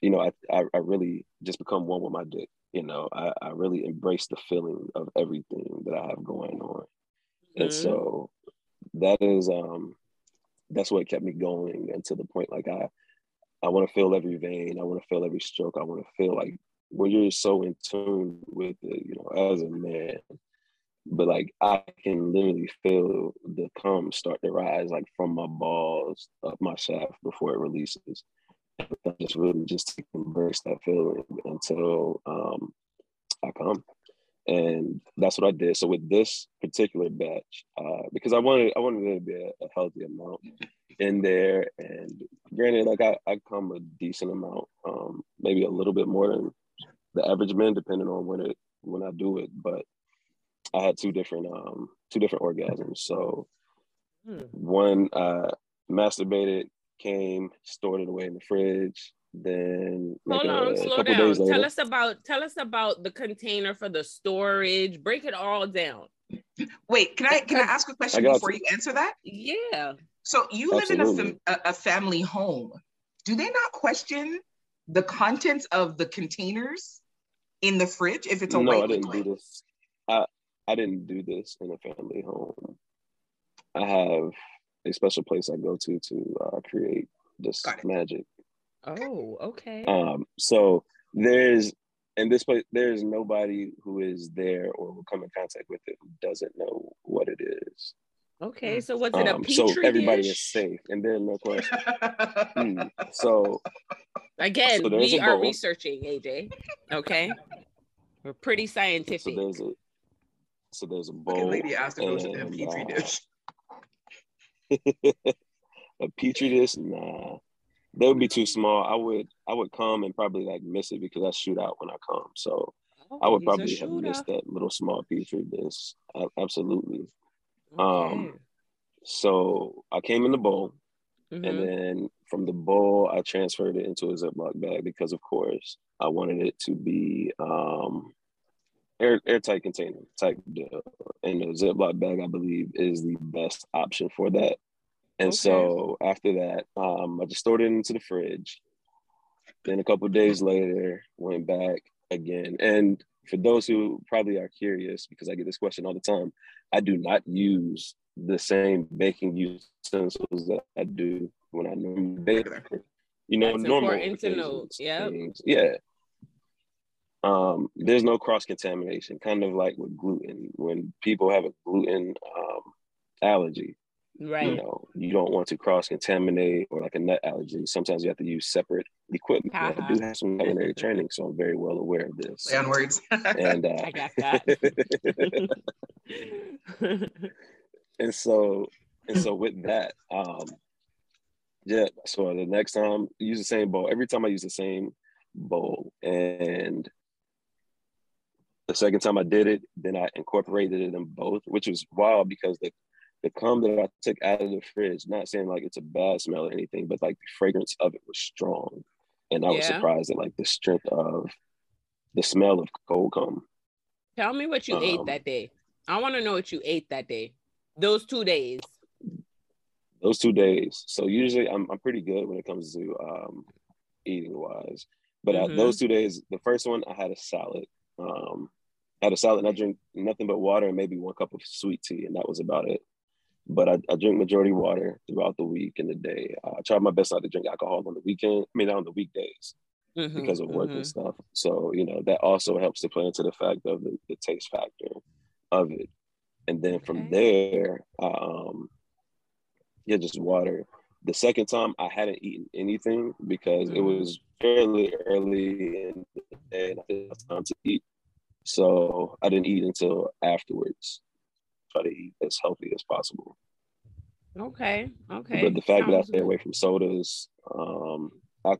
[0.00, 2.48] you know, I, I I really just become one with my dick.
[2.72, 6.84] You know, I I really embrace the feeling of everything that I have going on,
[7.56, 7.72] and mhm.
[7.72, 8.30] so
[8.94, 9.94] that is um,
[10.70, 12.88] that's what kept me going until the point like I
[13.62, 16.12] I want to feel every vein, I want to feel every stroke, I want to
[16.16, 16.58] feel like
[16.90, 20.18] when you're so in tune with it, you know, as a man,
[21.06, 26.28] but like I can literally feel the cum start to rise like from my balls
[26.44, 28.24] up my shaft before it releases.
[28.78, 28.86] I
[29.20, 32.72] just really just embrace that feeling until um,
[33.44, 33.84] I come.
[34.46, 35.76] And that's what I did.
[35.76, 39.64] So with this particular batch uh, because I wanted I wanted there to be a,
[39.64, 40.40] a, healthy amount
[40.98, 41.66] in there.
[41.78, 42.22] And
[42.54, 46.52] granted, like I, I come a decent amount, um, maybe a little bit more than
[47.14, 49.50] the average man, depending on when it when I do it.
[49.52, 49.84] But
[50.74, 52.98] I had two different um two different orgasms.
[52.98, 53.48] So
[54.24, 54.42] hmm.
[54.52, 55.50] one uh
[55.90, 56.66] masturbated,
[56.98, 59.12] came, stored it away in the fridge.
[59.42, 61.34] Then hold on, slow down.
[61.34, 65.02] Tell us about tell us about the container for the storage.
[65.02, 66.06] Break it all down.
[66.88, 68.60] Wait, can I can I ask a question before you.
[68.62, 69.14] you answer that?
[69.22, 69.92] Yeah.
[70.22, 71.04] So you Absolutely.
[71.04, 72.72] live in a, a family home.
[73.24, 74.40] Do they not question
[74.88, 77.00] the contents of the containers
[77.60, 79.24] in the fridge if it's a no, white I didn't liquid?
[79.24, 79.62] do this.
[80.08, 80.24] I
[80.66, 82.76] I didn't do this in a family home.
[83.74, 84.30] I have
[84.86, 88.24] a special place I go to to uh, create this magic.
[88.86, 89.84] Oh, okay.
[89.84, 91.72] Um, so there's
[92.16, 95.96] in this place, there's nobody who is there or will come in contact with it
[96.00, 97.94] who doesn't know what it is.
[98.40, 100.32] Okay, so was it a um, petri So everybody dish?
[100.32, 101.78] is safe, and then no question.
[102.56, 103.62] mm, so
[104.38, 106.52] again, so we are researching AJ.
[106.92, 107.32] Okay,
[108.22, 109.34] we're pretty scientific.
[109.34, 109.70] So there's a
[110.72, 111.48] so there's a bowl.
[111.48, 113.20] lady asked to go to the petri uh, dish.
[116.02, 117.38] a petri dish, nah
[117.96, 118.84] they would be too small.
[118.84, 121.90] I would I would come and probably like miss it because I shoot out when
[121.90, 122.30] I come.
[122.34, 122.74] So
[123.10, 125.94] oh, I would probably have missed that little small petri dish.
[126.38, 127.06] Absolutely.
[127.72, 127.82] Okay.
[127.82, 128.38] Um
[129.04, 130.74] so I came in the bowl
[131.32, 131.44] mm-hmm.
[131.44, 135.78] and then from the bowl I transferred it into a Ziploc bag because of course
[135.98, 138.12] I wanted it to be um
[139.00, 140.82] air airtight container type deal.
[141.22, 144.58] And the Ziploc bag I believe is the best option for that.
[145.18, 145.36] And okay.
[145.36, 148.60] so after that, um, I just stored it into the fridge.
[149.64, 152.56] Then a couple days later, went back again.
[152.60, 156.32] And for those who probably are curious, because I get this question all the time,
[156.72, 162.48] I do not use the same baking utensils that I do when I normally bake.
[163.28, 164.68] You know, That's normal important to know.
[164.78, 165.10] Yeah.
[165.44, 165.72] Yeah.
[167.24, 170.50] Um, there's no cross contamination, kind of like with gluten.
[170.54, 172.60] When people have a gluten um,
[173.20, 173.76] allergy,
[174.18, 174.46] Right.
[174.46, 177.66] You know, you don't want to cross contaminate or like a nut allergy.
[177.66, 179.54] Sometimes you have to use separate equipment.
[179.54, 179.74] Uh-huh.
[179.76, 182.46] I do have some culinary training, so I'm very well aware of this.
[182.46, 183.02] Play on words.
[183.10, 184.42] and uh, I got that.
[187.98, 188.70] and so
[189.08, 190.46] and so with that, um,
[191.64, 191.86] yeah.
[192.06, 193.88] So the next time, use the same bowl.
[193.90, 194.94] Every time I use the same
[195.34, 196.88] bowl, and
[198.66, 202.28] the second time I did it, then I incorporated it in both, which was wild
[202.28, 202.72] because the
[203.26, 206.20] the cum that I took out of the fridge, not saying like it's a bad
[206.20, 208.84] smell or anything, but like the fragrance of it was strong.
[209.32, 209.74] And I was yeah.
[209.74, 211.28] surprised at like the strength of
[212.14, 213.44] the smell of cold cum.
[214.16, 215.50] Tell me what you um, ate that day.
[215.88, 217.32] I want to know what you ate that day.
[217.76, 218.60] Those two days.
[220.00, 220.84] Those two days.
[220.86, 223.44] So usually I'm I'm pretty good when it comes to um,
[224.04, 224.86] eating wise.
[225.24, 225.56] But uh, mm-hmm.
[225.56, 227.64] those two days, the first one I had a salad.
[227.98, 228.50] Um,
[229.02, 231.40] I had a salad and I drink nothing but water and maybe one cup of
[231.44, 232.82] sweet tea, and that was about it
[233.48, 236.34] but I, I, drink majority water throughout the week and the day.
[236.44, 238.44] I try my best not to drink alcohol on the weekend.
[238.44, 239.54] I mean, not on the weekdays
[239.96, 240.78] mm-hmm, because of work mm-hmm.
[240.78, 241.14] and stuff.
[241.32, 244.48] So you know that also helps to play into the fact of the, the taste
[244.50, 245.00] factor
[245.52, 245.88] of it.
[246.48, 247.08] And then from okay.
[247.10, 248.68] there, um,
[249.84, 250.64] yeah, just water.
[251.04, 253.76] The second time, I hadn't eaten anything because mm-hmm.
[253.76, 257.84] it was fairly early in the day and I didn't have time to eat.
[258.44, 261.00] So I didn't eat until afterwards
[261.76, 263.36] try to eat as healthy as possible.
[264.38, 264.90] Okay.
[265.10, 265.42] Okay.
[265.42, 266.24] But the fact Sounds that I stay good.
[266.24, 268.10] away from sodas, um,
[268.44, 268.56] I,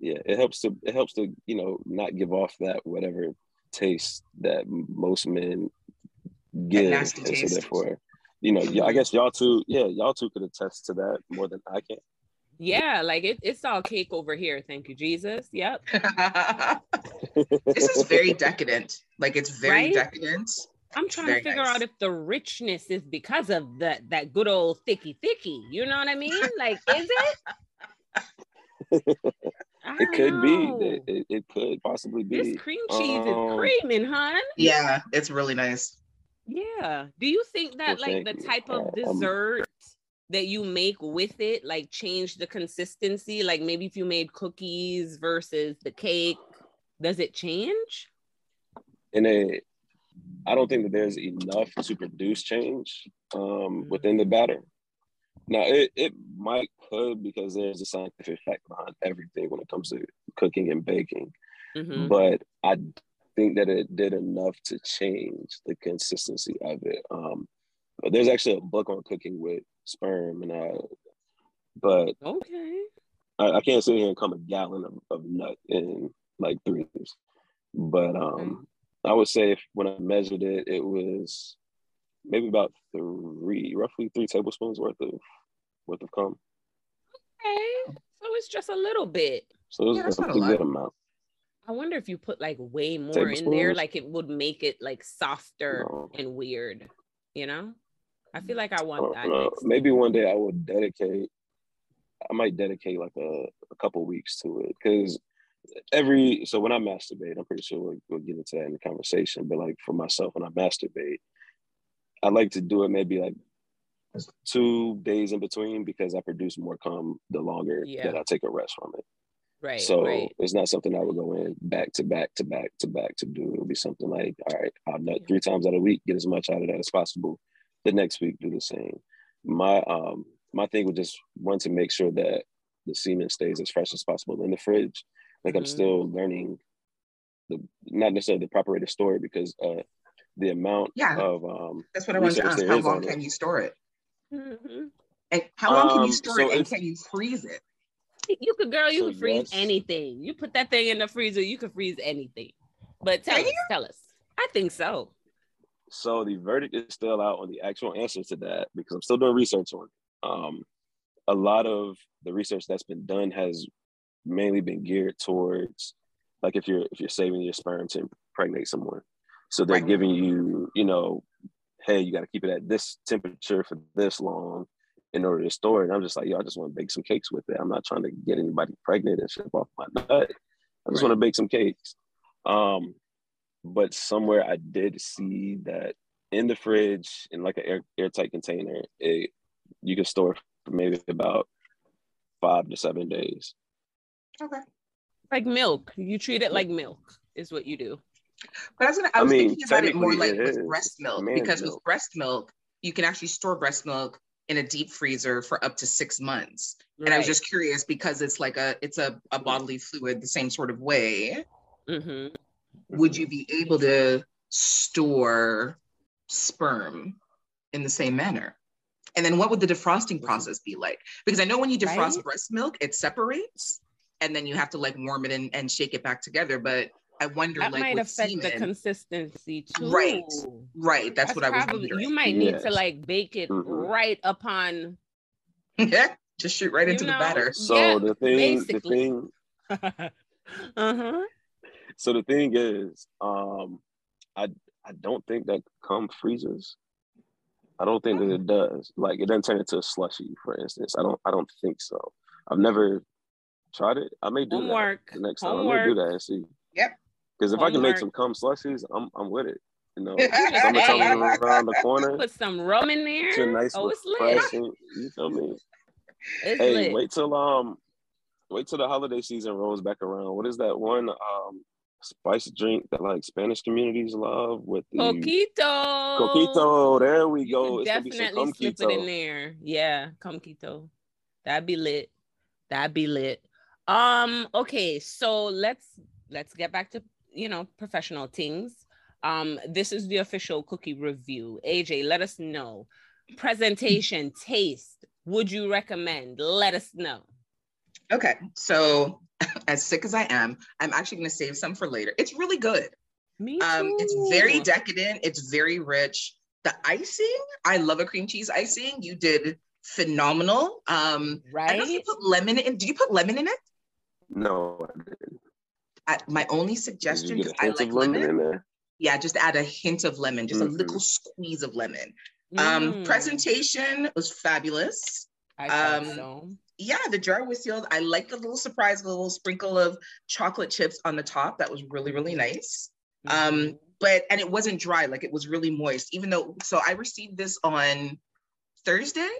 [0.00, 3.28] yeah, it helps to it helps to you know not give off that whatever
[3.72, 5.70] taste that most men
[6.68, 7.98] give, and so therefore,
[8.40, 11.62] you know, I guess y'all two, yeah, y'all two could attest to that more than
[11.66, 11.98] I can.
[12.58, 14.62] Yeah, like it, it's all cake over here.
[14.66, 15.48] Thank you, Jesus.
[15.52, 15.82] Yep.
[17.66, 19.00] this is very decadent.
[19.18, 19.94] Like it's very right?
[19.94, 20.50] decadent.
[20.96, 21.76] I'm trying to figure nice.
[21.76, 25.62] out if the richness is because of that that good old thicky thicky.
[25.70, 26.32] You know what I mean?
[26.58, 27.38] Like, is it?
[30.00, 30.78] it could know.
[30.78, 30.86] be.
[30.86, 32.42] It, it, it, could possibly be.
[32.42, 34.40] This cream cheese um, is creaming, hon.
[34.56, 35.96] Yeah, it's really nice.
[36.46, 37.06] Yeah.
[37.18, 39.66] Do you think that well, like the type of uh, dessert um,
[40.30, 43.42] that you make with it like change the consistency?
[43.42, 46.38] Like maybe if you made cookies versus the cake,
[47.00, 48.10] does it change?
[49.12, 49.60] In a
[50.46, 53.88] I don't think that there's enough to produce change um, mm-hmm.
[53.88, 54.60] within the batter.
[55.48, 59.90] Now, it, it might could because there's a scientific fact behind everything when it comes
[59.90, 60.00] to
[60.36, 61.32] cooking and baking.
[61.76, 62.08] Mm-hmm.
[62.08, 62.76] But I
[63.36, 67.04] think that it did enough to change the consistency of it.
[67.10, 67.48] Um,
[68.00, 70.70] but there's actually a book on cooking with sperm, and I,
[71.80, 72.82] but Okay.
[73.38, 76.86] I, I can't sit here and come a gallon of, of nut in like three
[76.94, 77.14] years.
[77.74, 78.66] But um,
[79.04, 81.56] I would say if, when I measured it, it was
[82.24, 85.20] maybe about three, roughly three tablespoons worth of
[85.86, 86.38] worth of cum.
[87.44, 87.94] Okay.
[88.22, 89.44] So it's just a little bit.
[89.68, 90.92] So it was Yeah, that's a not a pretty good amount.
[91.68, 94.76] I wonder if you put like way more in there, like it would make it
[94.80, 96.10] like softer No.
[96.14, 96.88] and weird.
[97.34, 97.74] You know?
[98.32, 99.28] I feel like I I want don't that.
[99.28, 101.30] next Maybe one day I will dedicate.
[102.30, 105.18] I might dedicate like a, a couple weeks to it because
[105.92, 108.78] every so when I masturbate, I'm pretty sure we'll, we'll get into that in the
[108.78, 109.46] conversation.
[109.48, 111.18] But like for myself, when I masturbate,
[112.22, 113.34] I like to do it maybe like
[114.46, 118.04] two days in between because I produce more cum the longer Yeah.
[118.04, 119.04] that I take a rest from it.
[119.62, 119.80] Right.
[119.80, 120.30] so right.
[120.38, 123.26] it's not something I would go in back to back to back to back to
[123.26, 123.54] do.
[123.54, 125.26] It would be something like, all right, I'll nut Yeah.
[125.26, 127.40] three times out of a week, get as much out of that as possible.
[127.86, 128.98] The next week, do the same.
[129.44, 132.44] My um my thing would just want to make sure that
[132.86, 135.04] the semen stays as fresh as possible in the fridge.
[135.44, 136.58] Like I'm still learning
[137.50, 139.82] the not necessarily the proper way to store it because uh
[140.36, 141.18] the amount Yeah.
[141.18, 142.58] of um That's what I wanted to research ask.
[142.58, 143.08] there How is long on it.
[143.10, 143.74] can you store it?
[144.32, 144.90] Mhm.
[145.30, 147.60] And how long can Um, you store so it and can you freeze it?
[148.40, 150.22] You could, girl, you So could freeze anything.
[150.24, 152.52] You put that thing in the freezer, you could freeze anything.
[153.02, 153.98] But tell us, tell us.
[154.38, 155.12] I think so.
[155.90, 159.18] So the verdict is still out on the actual answer to that because I'm still
[159.18, 160.26] doing research on it.
[160.26, 160.62] Um,
[161.28, 163.66] a lot of the research that's been done has
[164.26, 165.94] mainly been geared towards
[166.42, 169.00] like if you're if you're saving your sperm to impregnate someone.
[169.50, 169.86] So they're Right.
[169.86, 171.22] giving you, you know,
[171.86, 174.66] hey, you got to keep it at this temperature for this long
[175.12, 175.84] in order to store it.
[175.86, 177.56] And I'm just like, yo, I just want to bake some cakes with it.
[177.60, 180.30] I'm not trying to get anybody pregnant and ship off my nut.
[180.86, 181.94] I just want to bake some cakes.
[182.44, 182.94] Um,
[183.64, 185.94] but somewhere I did see that
[186.32, 189.30] in the fridge in like an air, airtight container, it
[189.82, 191.48] you can store for maybe about
[192.40, 193.54] five to seven days.
[194.42, 194.60] Okay.
[195.30, 195.92] Like milk.
[195.96, 196.98] You treat it like milk,
[197.34, 198.00] is what you do.
[198.78, 200.66] But I was gonna I I was mean, thinking about it more like it with
[200.66, 204.18] breast milk man's because with breast milk, you can actually store breast milk
[204.48, 206.76] in a deep freezer for up to six months.
[206.98, 210.26] And I was just curious because it's like a it's a, a bodily fluid the
[210.26, 211.44] same sort of way.
[211.88, 212.34] Mhm.
[212.90, 215.78] Would you be able to store
[216.28, 217.16] sperm
[217.72, 218.56] in the same manner?
[219.16, 220.98] And then what would the defrosting process be like?
[221.24, 222.24] Because I know when you defrost Right?
[222.24, 223.80] breast milk, it separates
[224.20, 226.58] and then you have to like warm it and, and shake it back together.
[226.58, 229.90] But I wonder that like might with affect the semen- consistency too.
[229.90, 230.22] Right.
[230.76, 231.14] Right.
[231.14, 232.00] That's, what I was probably wondering.
[232.00, 233.64] you might need to like bake it Mhm.
[233.66, 234.98] right upon
[235.78, 237.12] Yeah, Just shoot right You into know?
[237.12, 237.52] the batter.
[237.52, 239.28] So Yeah, the thing, the thing,
[240.76, 241.22] uh-huh.
[241.96, 243.78] so the thing is, um,
[244.36, 244.48] I
[244.84, 246.76] I don't think that cum freezes.
[247.78, 248.92] I don't think that it does.
[248.96, 250.94] Like it doesn't turn into a slushy, for instance.
[250.98, 251.98] I don't I don't think so.
[252.48, 253.02] I've never
[253.74, 254.12] tried it.
[254.22, 255.06] I may do Homework.
[255.06, 255.56] that the next time.
[255.56, 256.44] I may do that and see.
[256.74, 256.98] Yep.
[257.38, 259.60] Because if I can make some cum slushies, I'm I'm with it.
[259.96, 260.58] You know, Hey.
[260.60, 261.00] summertime
[261.32, 262.16] is around the corner.
[262.16, 263.28] Put some rum in there.
[263.28, 264.20] It's a nice oh, it's lit.
[264.20, 264.72] refreshing.
[264.96, 265.56] You feel me?
[266.42, 266.92] It's Hey, lit.
[266.92, 267.76] wait till um,
[268.50, 270.34] wait till the holiday season rolls back around.
[270.34, 271.64] What is that one um
[272.02, 276.18] spice drink that like Spanish communities love with the Coquito.
[276.18, 277.00] coquito?
[277.00, 277.78] There we You go.
[277.80, 279.54] It's gonna be some definitely slip it in there.
[279.60, 280.88] Yeah, coquito.
[281.44, 282.10] That'd be lit.
[282.70, 283.42] That'd be lit.
[283.86, 285.86] Um, okay, so let's
[286.30, 288.86] let's get back to you know professional things.
[289.22, 291.60] Um, this is the official cookie review.
[291.66, 292.86] AJ, let us know.
[293.36, 295.04] Presentation, taste.
[295.26, 296.38] Would you recommend?
[296.38, 297.22] Let us know.
[298.12, 298.34] Okay.
[298.54, 299.20] So
[299.68, 302.12] as sick as I am, I'm actually gonna save some for later.
[302.18, 302.88] It's really good.
[303.38, 306.34] Me Um, it's very decadent, it's very rich.
[306.62, 309.02] The icing, I love a cream cheese icing.
[309.02, 310.82] You did phenomenal.
[310.86, 311.70] Um, right.
[311.70, 312.78] I don't know if you put lemon in.
[312.78, 313.58] Did you put lemon in it?
[314.34, 315.40] No, I didn't.
[316.06, 318.66] I, my only suggestion, you because get a I hint like lemon lemon, in there?
[318.98, 320.78] yeah, just add a hint of lemon, just a Mhm.
[320.78, 322.12] little squeeze of lemon.
[322.58, 325.28] Um, Mm, presentation was fabulous.
[325.58, 326.50] I thought um, so.
[326.76, 327.86] Yeah, the jar was sealed.
[327.90, 331.58] I like the little surprise, the little sprinkle of chocolate chips on the top.
[331.58, 332.90] That was really, really nice.
[333.26, 333.78] Um, Mhm.
[334.00, 337.36] but and it wasn't dry, like it was really moist, even though so I received
[337.36, 338.18] this on
[338.84, 339.30] Thursday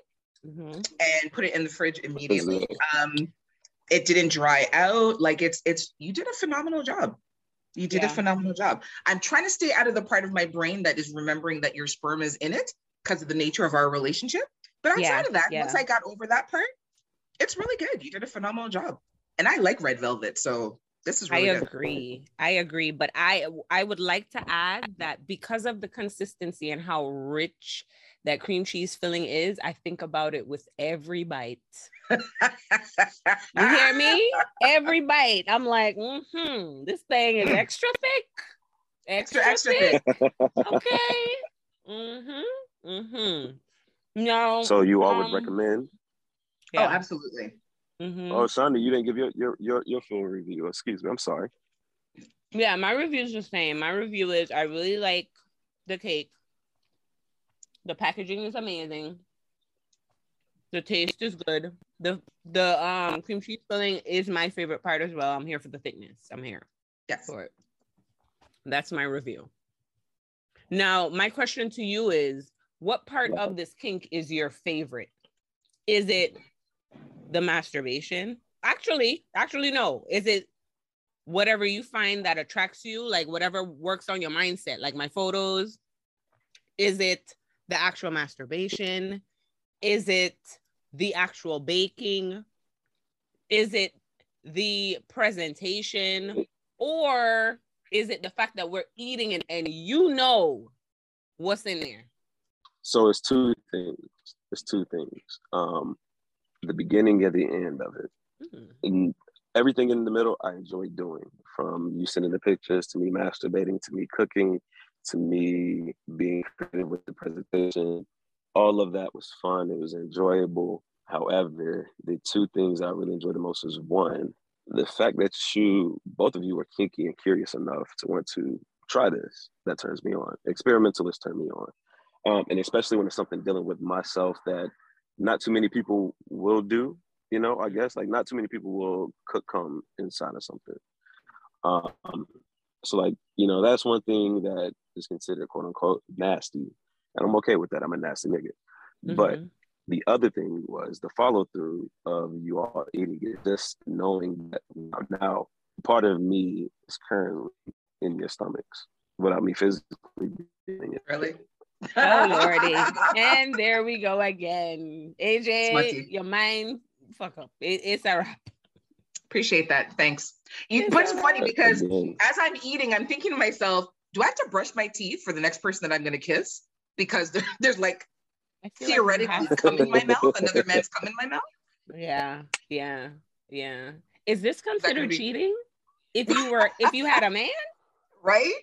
[0.46, 0.86] Mhm.
[1.00, 2.66] and put it in the fridge immediately.
[2.96, 3.32] Um,
[3.90, 5.20] it didn't dry out.
[5.20, 7.16] Like it's it's you did a phenomenal job.
[7.74, 8.06] You did Yeah.
[8.06, 8.82] a phenomenal job.
[9.04, 11.74] I'm trying to stay out of the part of my brain that is remembering that
[11.74, 12.70] your sperm is in it
[13.02, 14.42] because of the nature of our relationship.
[14.82, 15.60] But outside Yeah, of that, yeah.
[15.60, 16.66] once I got over that part,
[17.40, 18.04] it's really good.
[18.04, 18.98] You did a phenomenal job.
[19.38, 21.68] And I like red velvet, so This is really I good.
[21.68, 22.24] agree.
[22.38, 26.80] I agree, but I I would like to add that because of the consistency and
[26.80, 27.84] how rich
[28.24, 31.60] that cream cheese filling is, I think about it with every bite.
[33.56, 34.32] You hear me?
[34.62, 38.24] Every bite, I'm like, hmm, this thing is extra thick,
[39.06, 40.02] extra, Extra, extra thick.
[40.66, 41.34] Okay.
[41.88, 42.88] Mm-hmm.
[42.90, 43.50] Mm-hmm.
[44.16, 44.62] No.
[44.62, 45.88] So you all would um, recommend?
[46.76, 47.54] Oh, absolutely.
[48.00, 48.30] Mhm.
[48.30, 50.66] Oh, Shonda, you didn't give your your your, your full review.
[50.66, 51.10] Excuse me.
[51.10, 51.48] I'm sorry.
[52.50, 53.80] Yeah, my review is the same.
[53.80, 55.28] My review is I really like
[55.86, 56.30] the cake.
[57.84, 59.18] The packaging is amazing.
[60.72, 61.72] The taste is good.
[62.00, 65.32] The the um cream cheese filling is my favorite part as well.
[65.32, 66.18] I'm here for the thickness.
[66.32, 66.66] I'm here
[67.08, 67.26] Yes.
[67.26, 67.52] for it.
[68.66, 69.50] That's my review.
[70.70, 75.10] Now, my question to you is what part of this kink is your favorite?
[75.86, 76.36] Is it
[77.34, 78.38] the masturbation?
[78.62, 80.04] Actually, actually no.
[80.08, 80.48] Is it
[81.24, 85.78] whatever you find that attracts you, like whatever works on your mindset, like my photos?
[86.78, 87.34] Is it
[87.68, 89.20] the actual masturbation?
[89.82, 90.38] Is it
[90.92, 92.44] the actual baking?
[93.50, 93.92] Is it
[94.44, 96.46] the presentation?
[96.78, 97.58] Or
[97.90, 100.70] is it the fact that we're eating it and you know
[101.36, 102.04] what's in there?
[102.82, 103.96] So it's two things.
[104.52, 105.40] It's two things.
[105.52, 105.96] Um,
[106.64, 108.10] the beginning and the end of it.
[108.52, 108.64] Hmm.
[108.82, 109.14] And
[109.54, 111.24] everything in the middle, I enjoy doing.
[111.56, 114.60] From you sending the pictures to me masturbating to me cooking
[115.06, 118.06] to me being creative with the presentation.
[118.54, 119.70] All of that was fun.
[119.70, 120.82] It was enjoyable.
[121.06, 124.32] However, the two things I really enjoyed the most is one,
[124.66, 128.58] the fact that you both of you are kinky and curious enough to want to
[128.88, 129.50] try this.
[129.66, 130.34] That turns me on.
[130.46, 131.70] Experimentalists turn me on.
[132.26, 134.70] Um, and especially when it's something dealing with myself that
[135.18, 136.96] not too many people will do
[137.30, 140.76] you know i guess like not too many people will cook come inside of something
[141.64, 142.26] um
[142.84, 146.66] so like you know that's one thing that is considered quote unquote nasty
[147.14, 148.50] and i'm okay with that i'm a nasty nigga
[149.02, 149.50] but Mhm.
[149.88, 154.62] the other thing was the follow through of you all eating it just knowing that
[155.20, 155.46] now
[155.82, 157.50] part of me is currently
[158.00, 158.86] in your stomachs
[159.18, 160.30] without me physically
[160.66, 161.34] doing it Really?
[161.96, 162.74] Oh lordy.
[163.16, 165.14] and there we go again.
[165.20, 166.06] AJ, Smutty.
[166.10, 166.80] your mind
[167.14, 167.50] fuck up.
[167.60, 168.40] It, it's a wrap.
[169.26, 169.96] Appreciate that.
[169.96, 170.34] Thanks.
[170.68, 174.26] You, It's but it's funny because as I'm eating, I'm thinking to myself, do I
[174.26, 176.62] have to brush my teeth for the next person that I'm going to kiss?
[176.96, 178.06] Because there, there's like
[178.64, 181.42] I feel like you theoretically have in my mouth, another man's cum in my mouth.
[181.96, 183.08] Yeah, yeah,
[183.50, 183.90] yeah.
[184.26, 185.54] Is this considered be- cheating?
[186.14, 187.48] If you were if you had a man?
[188.26, 188.54] Right?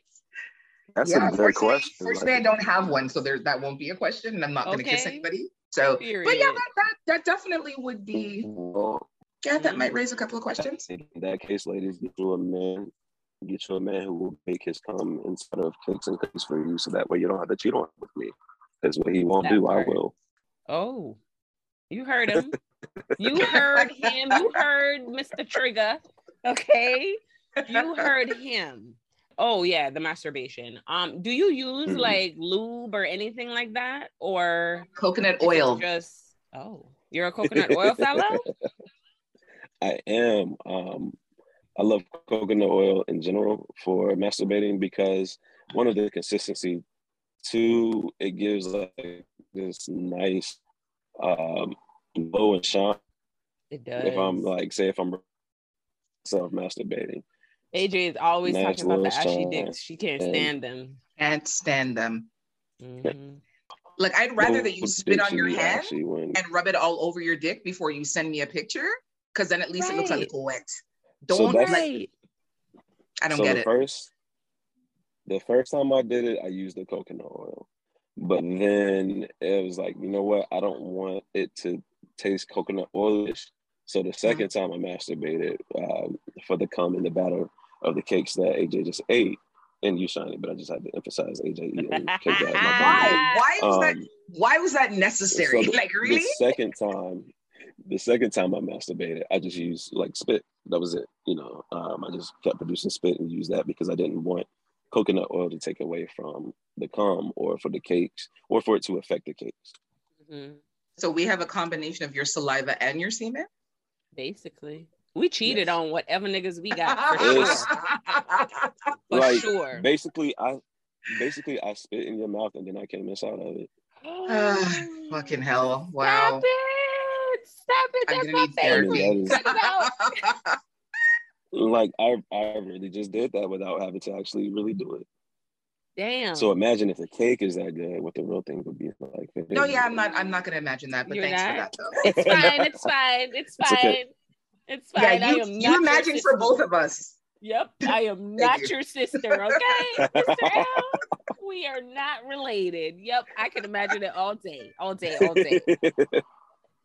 [0.96, 1.28] That's yeah.
[1.28, 3.96] a good Fortunately, question fortunately, I don't have one, so there that won't be a
[3.96, 5.48] question, and I'm not going to kiss anybody.
[5.72, 8.44] So, but yeah, that, that that definitely would be.
[8.46, 9.10] Well,
[9.46, 10.88] Yeah, that might raise a couple of questions.
[10.90, 12.92] In that case, ladies, get you a man,
[13.48, 16.66] get you a man who will make his come instead of cakes and cookies for
[16.66, 18.30] you, so that way you don't have to cheat on with me.
[18.84, 20.16] That's what he won't That do, I will.
[20.68, 21.18] Oh,
[21.90, 22.52] you heard him.
[23.20, 24.32] You heard him.
[24.32, 25.48] You heard Mr.
[25.48, 26.00] Trigger.
[26.44, 27.16] Okay.
[27.70, 28.96] You heard him.
[29.44, 30.80] Oh yeah, the masturbation.
[30.86, 31.98] Um, do you use Mhm.
[32.00, 34.12] like lube or anything like that?
[34.20, 35.78] Or Coconut oil.
[35.78, 38.22] Just oh, you're a coconut oil fellow?
[39.82, 40.56] I am.
[40.64, 41.18] Um,
[41.76, 45.40] I love coconut oil in general for masturbating because
[45.74, 46.84] one of the consistency,
[47.44, 49.26] two, it gives like
[49.56, 50.60] this nice
[51.22, 51.74] um
[52.16, 52.96] glow and shine.
[53.72, 54.06] It does.
[54.06, 55.16] If I'm like, say, if I'm
[56.26, 57.24] self masturbating.
[57.74, 59.50] AJ is always Nice talking about the little ashy shine.
[59.50, 59.80] dicks.
[59.80, 60.98] She can't stand them.
[61.18, 62.30] Can't stand them.
[62.82, 63.40] Mhm.
[63.98, 67.22] Like I'd rather that you spit on your Actually, hand and rub it all over
[67.22, 68.88] your dick before you send me a picture,
[69.34, 70.20] because then at least it looks a Right.
[70.22, 70.68] little wet.
[71.26, 71.82] Don't that's- like.
[71.82, 72.10] Right.
[73.22, 73.64] I don't so get the it.
[73.64, 74.12] first
[75.28, 77.68] the first time I did it, I used the coconut oil.
[78.18, 80.48] But then it was like, you know what?
[80.52, 81.82] I don't want it to
[82.18, 83.48] taste coconut oilish.
[83.86, 87.50] So the 2nd time I masturbated um, for the cum in the batter
[87.82, 89.38] of the cakes that AJ just ate,
[89.84, 92.06] and you Shyni, but I just had to emphasize AJ eating cake
[92.40, 92.56] that had.
[92.82, 93.36] Why?
[93.38, 93.96] Why was that?
[93.96, 95.64] Um, Why was that necessary?
[95.64, 96.18] so the- like really?
[96.20, 97.26] The second time,
[97.88, 100.44] the second time I masturbated, I just used like spit.
[100.68, 101.06] That was it.
[101.26, 104.46] You know, um, I just kept producing spit and used that because I didn't want
[104.94, 108.84] coconut oil to take away from the cum or for the cakes or for it
[108.84, 109.74] to affect the cakes.
[110.32, 110.56] Mhm.
[110.98, 113.46] So we have a combination of your saliva and your semen.
[114.16, 115.76] Basically, we cheated Yes.
[115.76, 117.46] on whatever niggas we got for sure.
[119.10, 119.80] For like sure.
[119.84, 120.60] basically, I
[121.20, 123.70] basically I spit in your mouth and then I came inside of it.
[124.06, 125.90] Ah, Fucking hell!
[125.92, 126.40] Wow.
[126.40, 127.48] Stop it!
[127.48, 128.08] Stop it!
[128.08, 128.90] That's my favorite.
[128.90, 130.58] That is- it out.
[131.54, 135.06] Like I, I really just did that without having to actually really do it.
[135.98, 136.34] Damn.
[136.38, 139.30] So imagine if the cake is that good, what the real thing would be like.
[139.50, 140.14] No, yeah, I'm not.
[140.16, 141.10] I'm not gonna imagine that.
[141.10, 141.52] But You're thanks not?
[141.52, 142.22] for that, though.
[142.22, 142.62] it's fine.
[142.66, 143.30] It's fine.
[143.34, 143.78] It's It's fine.
[143.80, 144.06] okay.
[144.72, 145.20] It's fine.
[145.20, 147.18] Yeah, I you, you imagine for both of us.
[147.42, 148.68] Yep, I am not you.
[148.70, 150.36] your sister, okay, Mr.
[150.56, 150.66] L?
[151.46, 152.96] We are not related.
[152.98, 155.60] Yep, I can imagine it all day, all day, all day.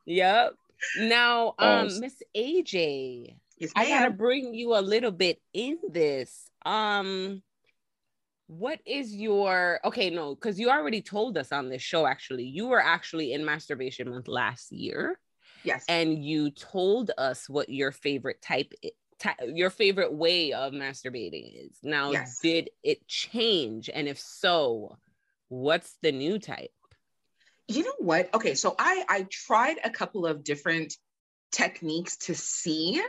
[0.07, 0.55] Yep.
[0.99, 6.51] Now, um, Um, Miss AJ, Yes, I gotta bring you a little bit in this.
[6.65, 7.43] Um,
[8.49, 10.11] what is your okay?
[10.11, 12.05] No, because you already told us on this show.
[12.07, 15.19] Actually, you were actually in masturbation month last year,
[15.67, 15.85] Yes.
[15.89, 18.73] and you told us what your favorite type,
[19.19, 21.79] ty- your favorite way of masturbating is.
[21.83, 22.39] Now, Yes.
[22.41, 23.91] did it change?
[23.93, 24.97] And if so,
[25.49, 26.71] what's the new type?
[27.69, 28.33] you know what?
[28.33, 30.95] Okay, so I I tried a couple of different
[31.51, 33.03] techniques to see.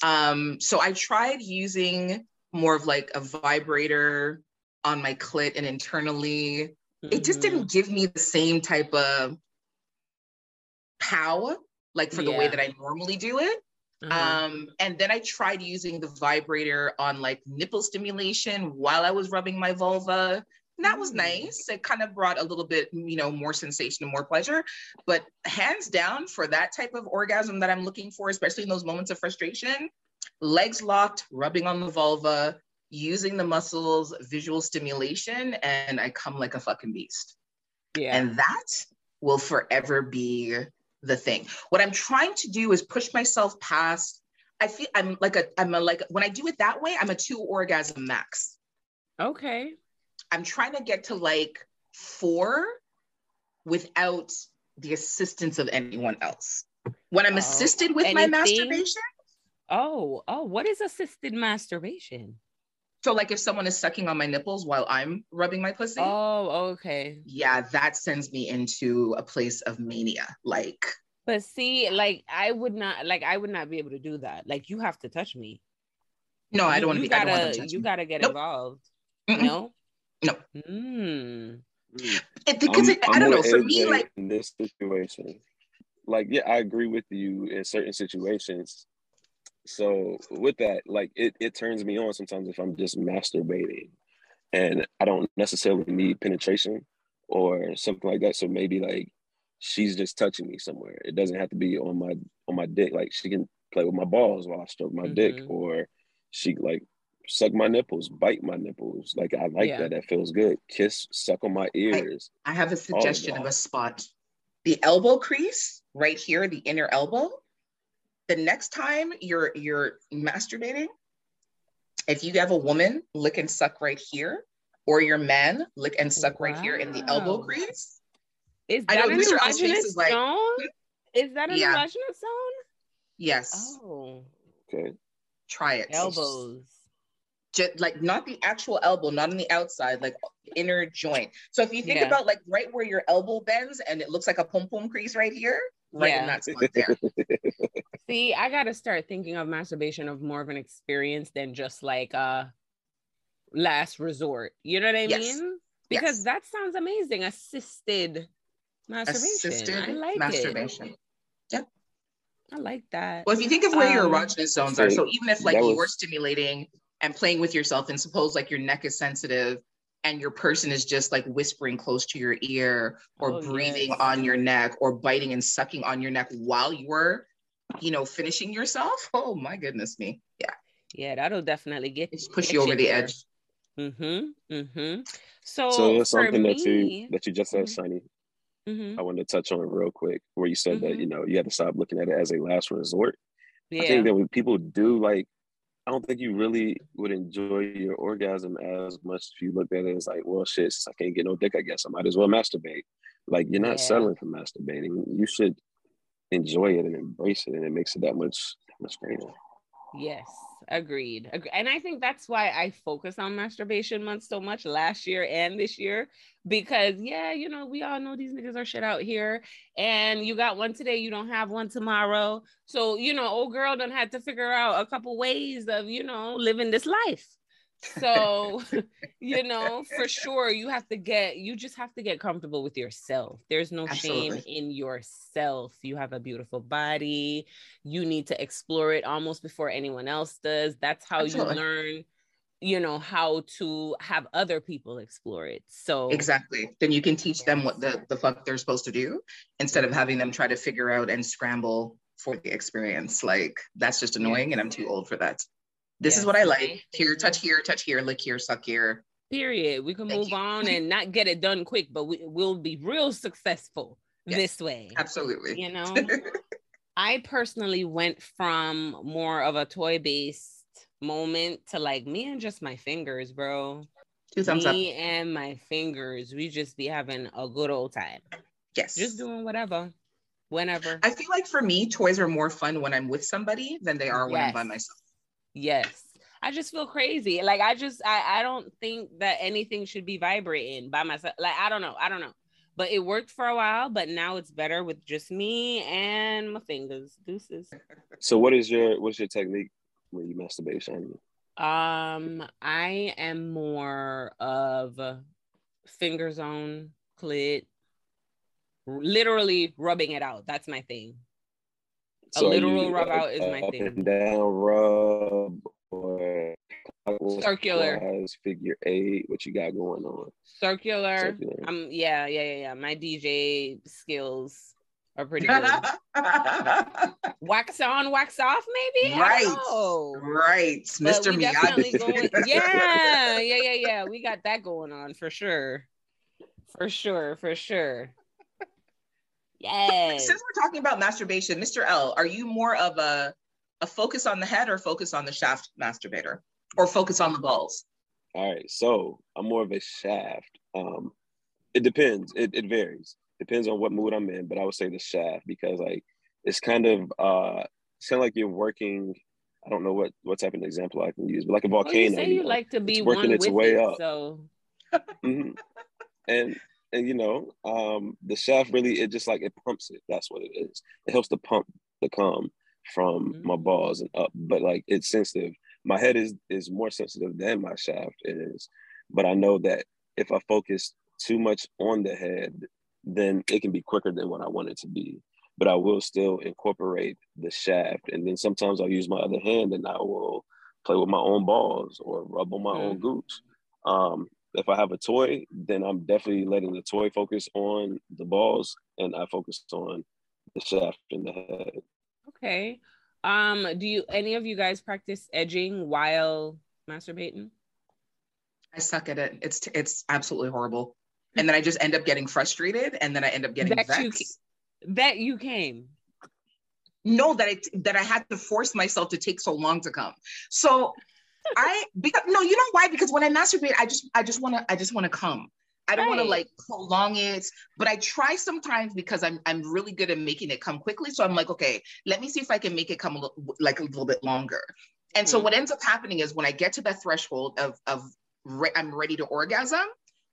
[0.00, 4.42] Um, so I tried using more of like a vibrator
[4.84, 6.76] on my clit and internally.
[7.02, 7.42] It just Mhm.
[7.42, 9.36] didn't give me the same type of
[11.00, 11.56] power,
[11.96, 13.58] like for the way that I normally do it.
[14.04, 14.44] Uh-huh.
[14.44, 19.30] Um, and then I tried using the vibrator on like nipple stimulation while I was
[19.30, 20.44] rubbing my vulva.
[20.78, 21.16] And that was Mm.
[21.16, 21.66] nice.
[21.70, 24.62] It kind of brought a little bit, you know, more sensation and more pleasure.
[25.06, 28.84] But hands down, for that type of orgasm that I'm looking for, especially in those
[28.84, 29.88] moments of frustration,
[30.42, 32.58] legs locked, rubbing on the vulva,
[32.90, 37.34] using the muscles, visual stimulation, and I come like a fucking beast.
[37.96, 38.14] yeah.
[38.14, 38.68] And that
[39.22, 40.58] will forever be
[41.06, 41.46] the thing.
[41.70, 44.20] What I'm trying to do is push myself past.
[44.60, 47.10] I feel I'm like a I'm a like when I do it that way, I'm
[47.10, 48.56] a two orgasm max.
[49.20, 49.72] okay.
[50.32, 52.66] I'm trying to get to like four
[53.64, 54.32] without
[54.78, 56.64] the assistance of anyone else.
[57.10, 59.02] When I'm Oh, assisted with my masturbation,
[59.68, 62.36] Oh, oh, what is assisted masturbation?
[63.06, 66.72] So like if someone is sucking on my nipples while I'm rubbing my pussy, Oh,
[66.74, 67.20] okay.
[67.24, 70.26] yeah, that sends me into a place of mania.
[70.44, 70.84] Like
[71.24, 74.48] But see, like I would not like I would not be able to do that.
[74.48, 75.60] Like you have to touch me.
[76.50, 77.14] no, I don't want to you be.
[77.14, 77.84] I don't want gotta touch you me.
[77.84, 78.30] gotta get Nope.
[78.30, 78.82] involved.
[79.30, 79.42] Mm-mm.
[79.42, 79.72] No?
[80.24, 80.34] No.
[80.56, 81.60] Mm.
[82.48, 83.42] It, because I'm- it, I I'm don't know.
[83.42, 85.38] For me, like in this situation,
[86.08, 88.86] like yeah, I agree with you in certain situations.
[89.66, 93.90] So with that, like it, it turns me on sometimes if I'm just masturbating
[94.52, 96.86] and I don't necessarily need penetration
[97.28, 98.36] or something like that.
[98.36, 99.12] So maybe like
[99.58, 100.96] she's just touching me somewhere.
[101.04, 102.14] It doesn't have to be on my
[102.48, 102.92] on my dick.
[102.92, 105.50] Like she can play with my balls while I stroke my dick, Mhm.
[105.50, 105.88] or
[106.30, 106.82] she like
[107.28, 109.14] suck my nipples, bite my nipples.
[109.16, 109.78] Like I like Yeah.
[109.78, 109.90] that.
[109.90, 110.58] That feels good.
[110.68, 112.30] Kiss, suck on my ears.
[112.44, 113.48] I have a suggestion of that.
[113.48, 114.06] a spot.
[114.64, 117.30] The elbow crease right here, the inner elbow.
[118.28, 120.86] The next time you're you're masturbating,
[122.08, 124.44] if you have a woman lick and suck right here,
[124.86, 127.44] or your man lick and suck right here in the elbow Wow.
[127.44, 128.00] crease,
[128.68, 129.38] Is I that know an Mr.
[129.38, 130.36] Erogenous is like, zone?
[130.58, 130.66] Hmm?
[131.14, 131.74] Is that an Yeah.
[131.76, 132.52] erogenous zone?
[133.18, 134.24] yes, Oh,
[134.68, 134.92] Okay.
[135.48, 135.88] try it.
[135.92, 136.64] elbows.
[137.54, 140.16] Just like not the actual elbow, not on the outside, like
[140.56, 141.30] inner joint.
[141.52, 142.06] So if you think Yeah.
[142.06, 145.14] about like right where your elbow bends and it looks like a pom pom crease
[145.16, 145.60] right here,
[145.92, 146.26] right in Yeah.
[146.26, 146.96] that spot there.
[148.08, 152.12] See, I gotta start thinking of masturbation of more of an experience than just like
[152.14, 152.52] a
[153.52, 154.52] last resort.
[154.62, 155.20] You know what I Yes.
[155.20, 155.58] mean?
[155.88, 156.24] Because Yes.
[156.24, 157.24] that sounds amazing.
[157.24, 158.28] Assisted
[158.88, 159.26] masturbation.
[159.26, 160.94] I Assisted like masturbation.
[161.52, 161.66] it.
[162.52, 163.26] I like that.
[163.26, 165.42] Well, if you think of where your Um, erogenous zones are, so so even if
[165.44, 166.68] like that you were stimulating
[167.00, 169.58] and playing with yourself, and suppose like your neck is sensitive
[170.06, 173.98] and your person is just like whispering close to your ear or Oh, breathing yes.
[174.00, 177.26] on your neck or biting and sucking on your neck while you were,
[177.80, 179.10] you know, finishing yourself.
[179.12, 180.20] Oh my goodness me.
[180.38, 180.54] Yeah.
[180.94, 183.04] Yeah, that'll definitely get It's push you over the there.
[183.04, 183.24] edge.
[183.78, 184.54] Mm-hmm.
[184.54, 185.00] Mm-hmm.
[185.42, 187.76] So, So it's for something that you that you just said, Mhm.
[187.76, 188.00] Shyni.
[188.68, 188.98] Mhm.
[188.98, 191.00] I wanted to touch on real quick, where you said that Mhm.
[191.00, 193.18] you know you had to stop looking at it as a last resort.
[193.72, 195.26] I think that when people do like,
[195.86, 199.84] I don't think you really would enjoy your orgasm as much if you looked at
[199.84, 202.16] it as like, well, shit, I can't get no dick, I guess I might as
[202.16, 202.82] well masturbate.
[203.28, 203.76] Like you're not Yeah.
[203.76, 205.04] settling for masturbating.
[205.16, 205.56] You should
[206.32, 209.28] enjoy it and embrace it, and it makes it that much much greater.
[209.96, 210.28] Yes,
[210.68, 211.30] agreed.
[211.52, 215.58] And I think that's why I focus on masturbation month so much last year and
[215.58, 216.08] this year
[216.46, 219.42] because yeah, you know, we all know these niggas are shit out here
[219.76, 222.42] and you got one today, you don't have one tomorrow.
[222.66, 226.02] So, you know, old girl done had to figure out a couple ways of, you
[226.02, 227.35] know, living this life.
[227.98, 228.62] So,
[229.20, 232.76] you know, for sure, you have to get, you just have to get comfortable with
[232.76, 233.40] yourself.
[233.48, 234.40] There's no Absolutely.
[234.40, 235.74] shame in yourself.
[235.82, 237.46] You have a beautiful body.
[237.84, 240.76] You need to explore it almost before anyone else does.
[240.80, 241.54] That's how Absolutely.
[241.54, 242.04] you learn,
[242.60, 245.62] you know, how to have other people explore it.
[245.68, 246.70] So, Exactly.
[246.80, 249.20] Then you can teach them what the, the fuck they're supposed to do
[249.58, 253.22] instead of having them try to figure out and scramble for the experience.
[253.22, 255.40] Like that's just annoying and I'm too old for that.
[256.00, 256.84] This is what I like.
[256.92, 259.04] Here, touch here, touch here, lick here, suck here.
[259.30, 259.84] period.
[259.84, 260.36] We can Thank move you.
[260.36, 264.38] on and not get it done quick, but we, we'll be real successful Yes.
[264.38, 264.90] this way.
[264.96, 265.60] Absolutely.
[265.60, 265.94] You know?
[266.96, 270.64] I personally went from more of a toy based
[271.00, 273.84] moment to like me and just my fingers, bro.
[274.34, 274.74] Two thumbs up.
[274.74, 278.20] me and my fingers, we just be having a good old time.
[278.76, 278.96] Yes.
[278.96, 279.92] Just doing whatever,
[280.48, 280.98] whenever.
[281.02, 284.10] I feel like for me, toys are more fun when I'm with somebody than they
[284.10, 284.98] are when I'm by myself.
[285.56, 286.02] Yes.
[286.42, 287.42] I just feel crazy.
[287.42, 291.34] Like I just I, I don't think that anything should be vibrating by myself.
[291.38, 291.94] Like I don't know.
[292.00, 292.32] I don't know.
[292.76, 296.60] But it worked for a while, but now it's better with just me and my
[296.60, 297.16] fingers.
[297.26, 297.70] Deuces.
[298.20, 299.70] So what is your what's your technique
[300.10, 300.86] when you masturbate?
[301.56, 305.00] Um, I am more of
[305.98, 306.90] fingers on
[307.20, 307.64] clit,
[308.86, 310.44] literally rubbing it out.
[310.46, 311.14] That's my thing.
[312.36, 313.86] A are literal you, rub uh, out is my up thing.
[313.86, 315.60] and down rub
[315.90, 316.54] or
[317.04, 318.26] clockwise, Circular.
[318.42, 319.24] figure eight.
[319.28, 320.30] What you got going on?
[320.44, 321.18] Circular.
[321.18, 321.64] Circular.
[321.66, 322.74] Um, yeah, yeah, yeah, yeah.
[322.74, 324.74] My DJ skills
[325.16, 325.64] are pretty good.
[327.40, 328.64] wax on, wax off,
[329.02, 329.18] maybe.
[329.18, 329.44] Right.
[329.44, 330.22] don't.
[330.22, 330.88] Right.
[331.00, 331.36] But Mr.
[331.36, 331.98] we Miyagi.
[331.98, 334.04] going, yeah, yeah, yeah, yeah.
[334.04, 335.86] We got that going on for sure.
[336.76, 338.10] For sure, for sure.
[339.60, 340.26] Yes.
[340.26, 341.84] Since we're talking about masturbation, Mr.
[341.86, 343.32] L, are you more of a
[343.82, 346.38] a focus on the head or focus on the shaft masturbator?
[346.78, 347.84] Or focus on the balls?
[348.34, 350.58] All right, so I'm more of a shaft.
[350.74, 351.12] Um,
[351.72, 352.32] it depends.
[352.36, 353.16] It, it varies.
[353.38, 356.04] Depends on what mood I'm in, but I would say the shaft because like
[356.44, 357.64] it's kind of uh,
[357.98, 359.14] it's kind of like you're working.
[359.66, 361.80] I don't know what what type of example I can use, but like a Well,
[361.86, 362.16] you volcano.
[362.16, 362.48] say you you know?
[362.48, 363.96] like to be it's working one its with way it, up.
[363.98, 364.40] so
[365.24, 365.54] Mhm.
[366.28, 366.60] and and
[367.04, 370.02] you know um the shaft really it just like it pumps it.
[370.08, 370.82] That's what it is.
[371.06, 371.66] It helps to pump
[372.00, 372.50] the cum
[372.94, 373.44] from Mhm.
[373.44, 375.52] my balls and up but like it's sensitive.
[375.84, 378.68] My head is is more sensitive than my shaft is
[379.10, 379.84] but i know that
[380.16, 382.52] if i focus too much on the head
[383.04, 385.20] then it can be quicker than what i want it to be.
[385.58, 389.72] But i will still incorporate the shaft and then sometimes i'll use my other hand
[389.72, 390.44] and i will
[390.84, 393.42] play with my own balls or rub on my own gooch
[393.84, 398.24] um if I have a toy, then I'm definitely letting the toy focus on the
[398.24, 400.04] balls and I focus on
[400.54, 401.82] the shaft and the head.
[402.28, 402.80] okay.
[403.24, 407.50] Um, do you any of you guys practice edging while masturbating?
[408.74, 409.38] I suck at it.
[409.42, 410.96] It's it's absolutely horrible.
[411.36, 413.88] And then I just end up getting frustrated and then I end up getting That
[413.98, 414.38] you vexed.
[414.88, 415.88] That you came.
[417.04, 420.14] No, that I that I had to force myself to take so long to come.
[420.50, 420.94] So
[421.56, 422.88] I because no, you know why?
[422.88, 425.48] Because when I masturbate, I just I just want to I just want to come.
[425.88, 427.46] I don't want to like prolong it,
[427.78, 431.10] but I try sometimes because I'm I'm really good at making it come quickly.
[431.10, 433.56] So I'm like, okay, let me see if I can make it come a little,
[433.60, 434.62] like a little bit longer.
[435.14, 435.44] And so Mhm.
[435.44, 438.02] what ends up happening is when I get to that threshold of of
[438.44, 439.86] re- I'm ready to orgasm,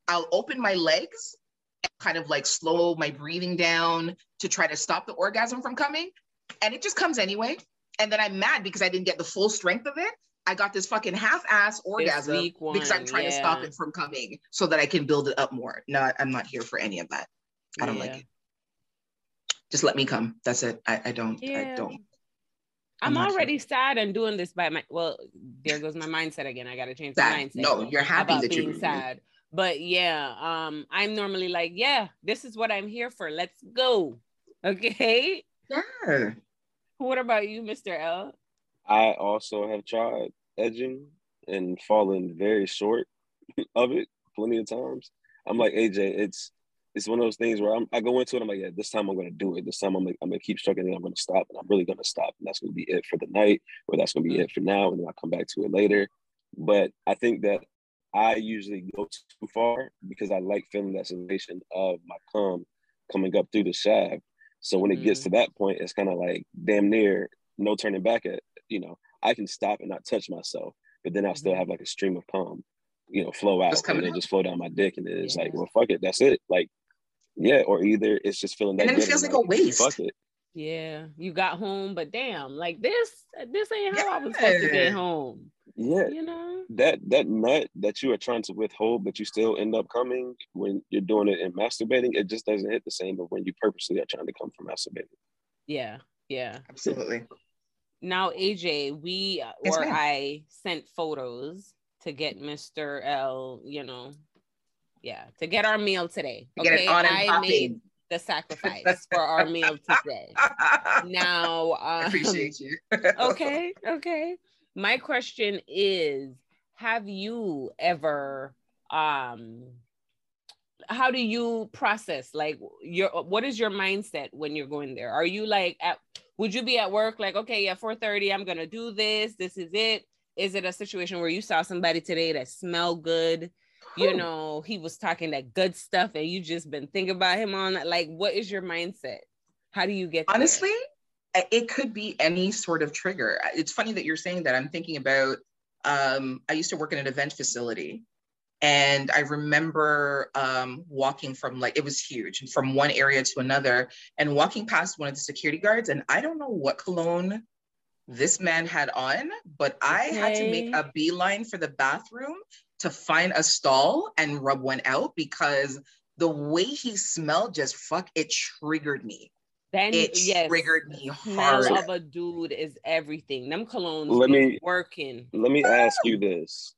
[0.07, 1.36] I'll open my legs,
[1.84, 5.76] and kind of like slow my breathing down to try to stop the orgasm from
[5.76, 6.09] coming,
[6.64, 7.57] and it just comes anyway.
[7.99, 10.14] And then I'm mad because I didn't get the full strength of it.
[10.46, 13.91] I got this fucking half-ass orgasm weak because I'm one, trying to stop it from
[13.91, 15.84] coming so that I can build it up more.
[15.88, 17.28] No, I'm not here for any of that.
[17.82, 18.26] I don't like it.
[19.72, 20.36] Just let me come.
[20.46, 20.82] That's it.
[20.86, 21.44] I, I don't.
[21.44, 22.02] I don't.
[23.02, 25.18] I'm, I'm already sad and doing this by my well,
[25.66, 26.68] there goes my mindset again.
[26.68, 27.56] I gotta change my mindset.
[27.56, 29.20] No, you're happy that you're being sad.
[29.52, 33.30] But yeah, um, I'm normally like, yeah, this is what I'm here for.
[33.30, 34.20] Let's go.
[34.64, 35.44] Okay.
[35.70, 36.32] Yeah.
[36.98, 38.00] What about you, Mr.
[38.00, 38.34] L?
[38.88, 41.08] I also have tried edging
[41.48, 43.08] and fallen very short
[43.76, 45.12] of it plenty of times.
[45.48, 46.52] I'm like AJ, it's
[46.96, 48.42] it's one of those things where I'm, I go into it.
[48.44, 49.66] I'm like, yeah, this time I'm gonna do it.
[49.66, 50.88] This time I'm like, I'm gonna keep struggling.
[50.88, 53.18] and I'm gonna stop, and I'm really gonna stop, and that's gonna be it for
[53.18, 55.64] the night, or that's gonna be it for now, and then I'll come back to
[55.64, 56.08] it later.
[56.56, 57.62] But I think that
[58.14, 62.66] I usually go too far because I like feeling that sensation of my cum
[63.12, 64.22] coming up through the shaft.
[64.60, 65.24] So when it gets Mm.
[65.24, 68.42] to that point, it's kind of like damn near no turning back at.
[68.70, 71.57] You know, I can stop and not touch myself, but then I still Mhm.
[71.57, 72.64] have like a stream of cum,
[73.09, 75.70] you know, flow out and coming just flow down my dick, and it's like, well,
[75.74, 76.41] fuck it, that's it.
[76.49, 76.70] Like,
[77.36, 78.88] yeah, or either it's just feeling that.
[78.88, 79.80] And then it feels and like a waste.
[79.80, 80.14] Fuck it.
[80.55, 84.70] Yeah, you got home, but damn, like this, this ain't how I was supposed to
[84.70, 85.51] get home.
[85.76, 86.09] Yeah.
[86.09, 86.64] You know?
[86.70, 90.36] That that nut that you are trying to withhold, but you still end up coming
[90.53, 93.53] when you're doing it and masturbating, it just doesn't hit the same but when you
[93.59, 95.18] purposely are trying to come from masturbating.
[95.66, 95.97] Yeah.
[96.30, 96.59] Yeah.
[96.70, 97.24] Absolutely.
[98.04, 99.93] Now, AJ, we uh, Yes, or ma'am.
[99.95, 103.01] I sent photos to get Mr.
[103.01, 104.12] L, you know,
[105.01, 106.49] yeah, to get our meal today.
[106.58, 107.49] To get it on and I popping.
[107.49, 110.34] made the sacrifice for our meal today.
[111.06, 112.78] Now, I um, appreciate you.
[113.20, 114.36] okay, okay.
[114.76, 116.36] My question is
[116.76, 118.54] have you ever
[118.89, 119.64] um
[120.89, 125.12] how do you process like your what is your mindset when you're going there?
[125.12, 125.99] Are you like at
[126.38, 129.36] would you be at work like okay, yeah, 4:30 I'm to do this.
[129.36, 130.04] This is it.
[130.36, 133.52] Is it a situation where you saw somebody today that smelled good?
[133.98, 134.18] You Whew.
[134.18, 137.74] know, he was talking that good stuff and you just been thinking about him on
[137.74, 139.20] that like what is your mindset?
[139.72, 140.36] How do you get there?
[140.36, 140.72] honestly
[141.52, 144.98] it could be any sort of trigger it's funny that you're saying that i'm thinking
[144.98, 145.38] about
[145.86, 148.04] um, i used to work in an event facility
[148.64, 153.89] and i remember um, walking from like it was huge from one area to another
[154.18, 157.43] and walking past one of the security guards and i don't know what cologne
[158.07, 162.38] this man had on but i had to make a beeline for the bathroom
[162.80, 165.80] to find a stall and rub one out because
[166.18, 169.32] the way he smelled just fuck it triggered me
[169.72, 171.72] Then it yes, triggered me smell hard.
[171.84, 173.49] of a dude is everything.
[173.49, 175.28] Them colognes Let be me- working.
[175.34, 176.76] Let me ask you this.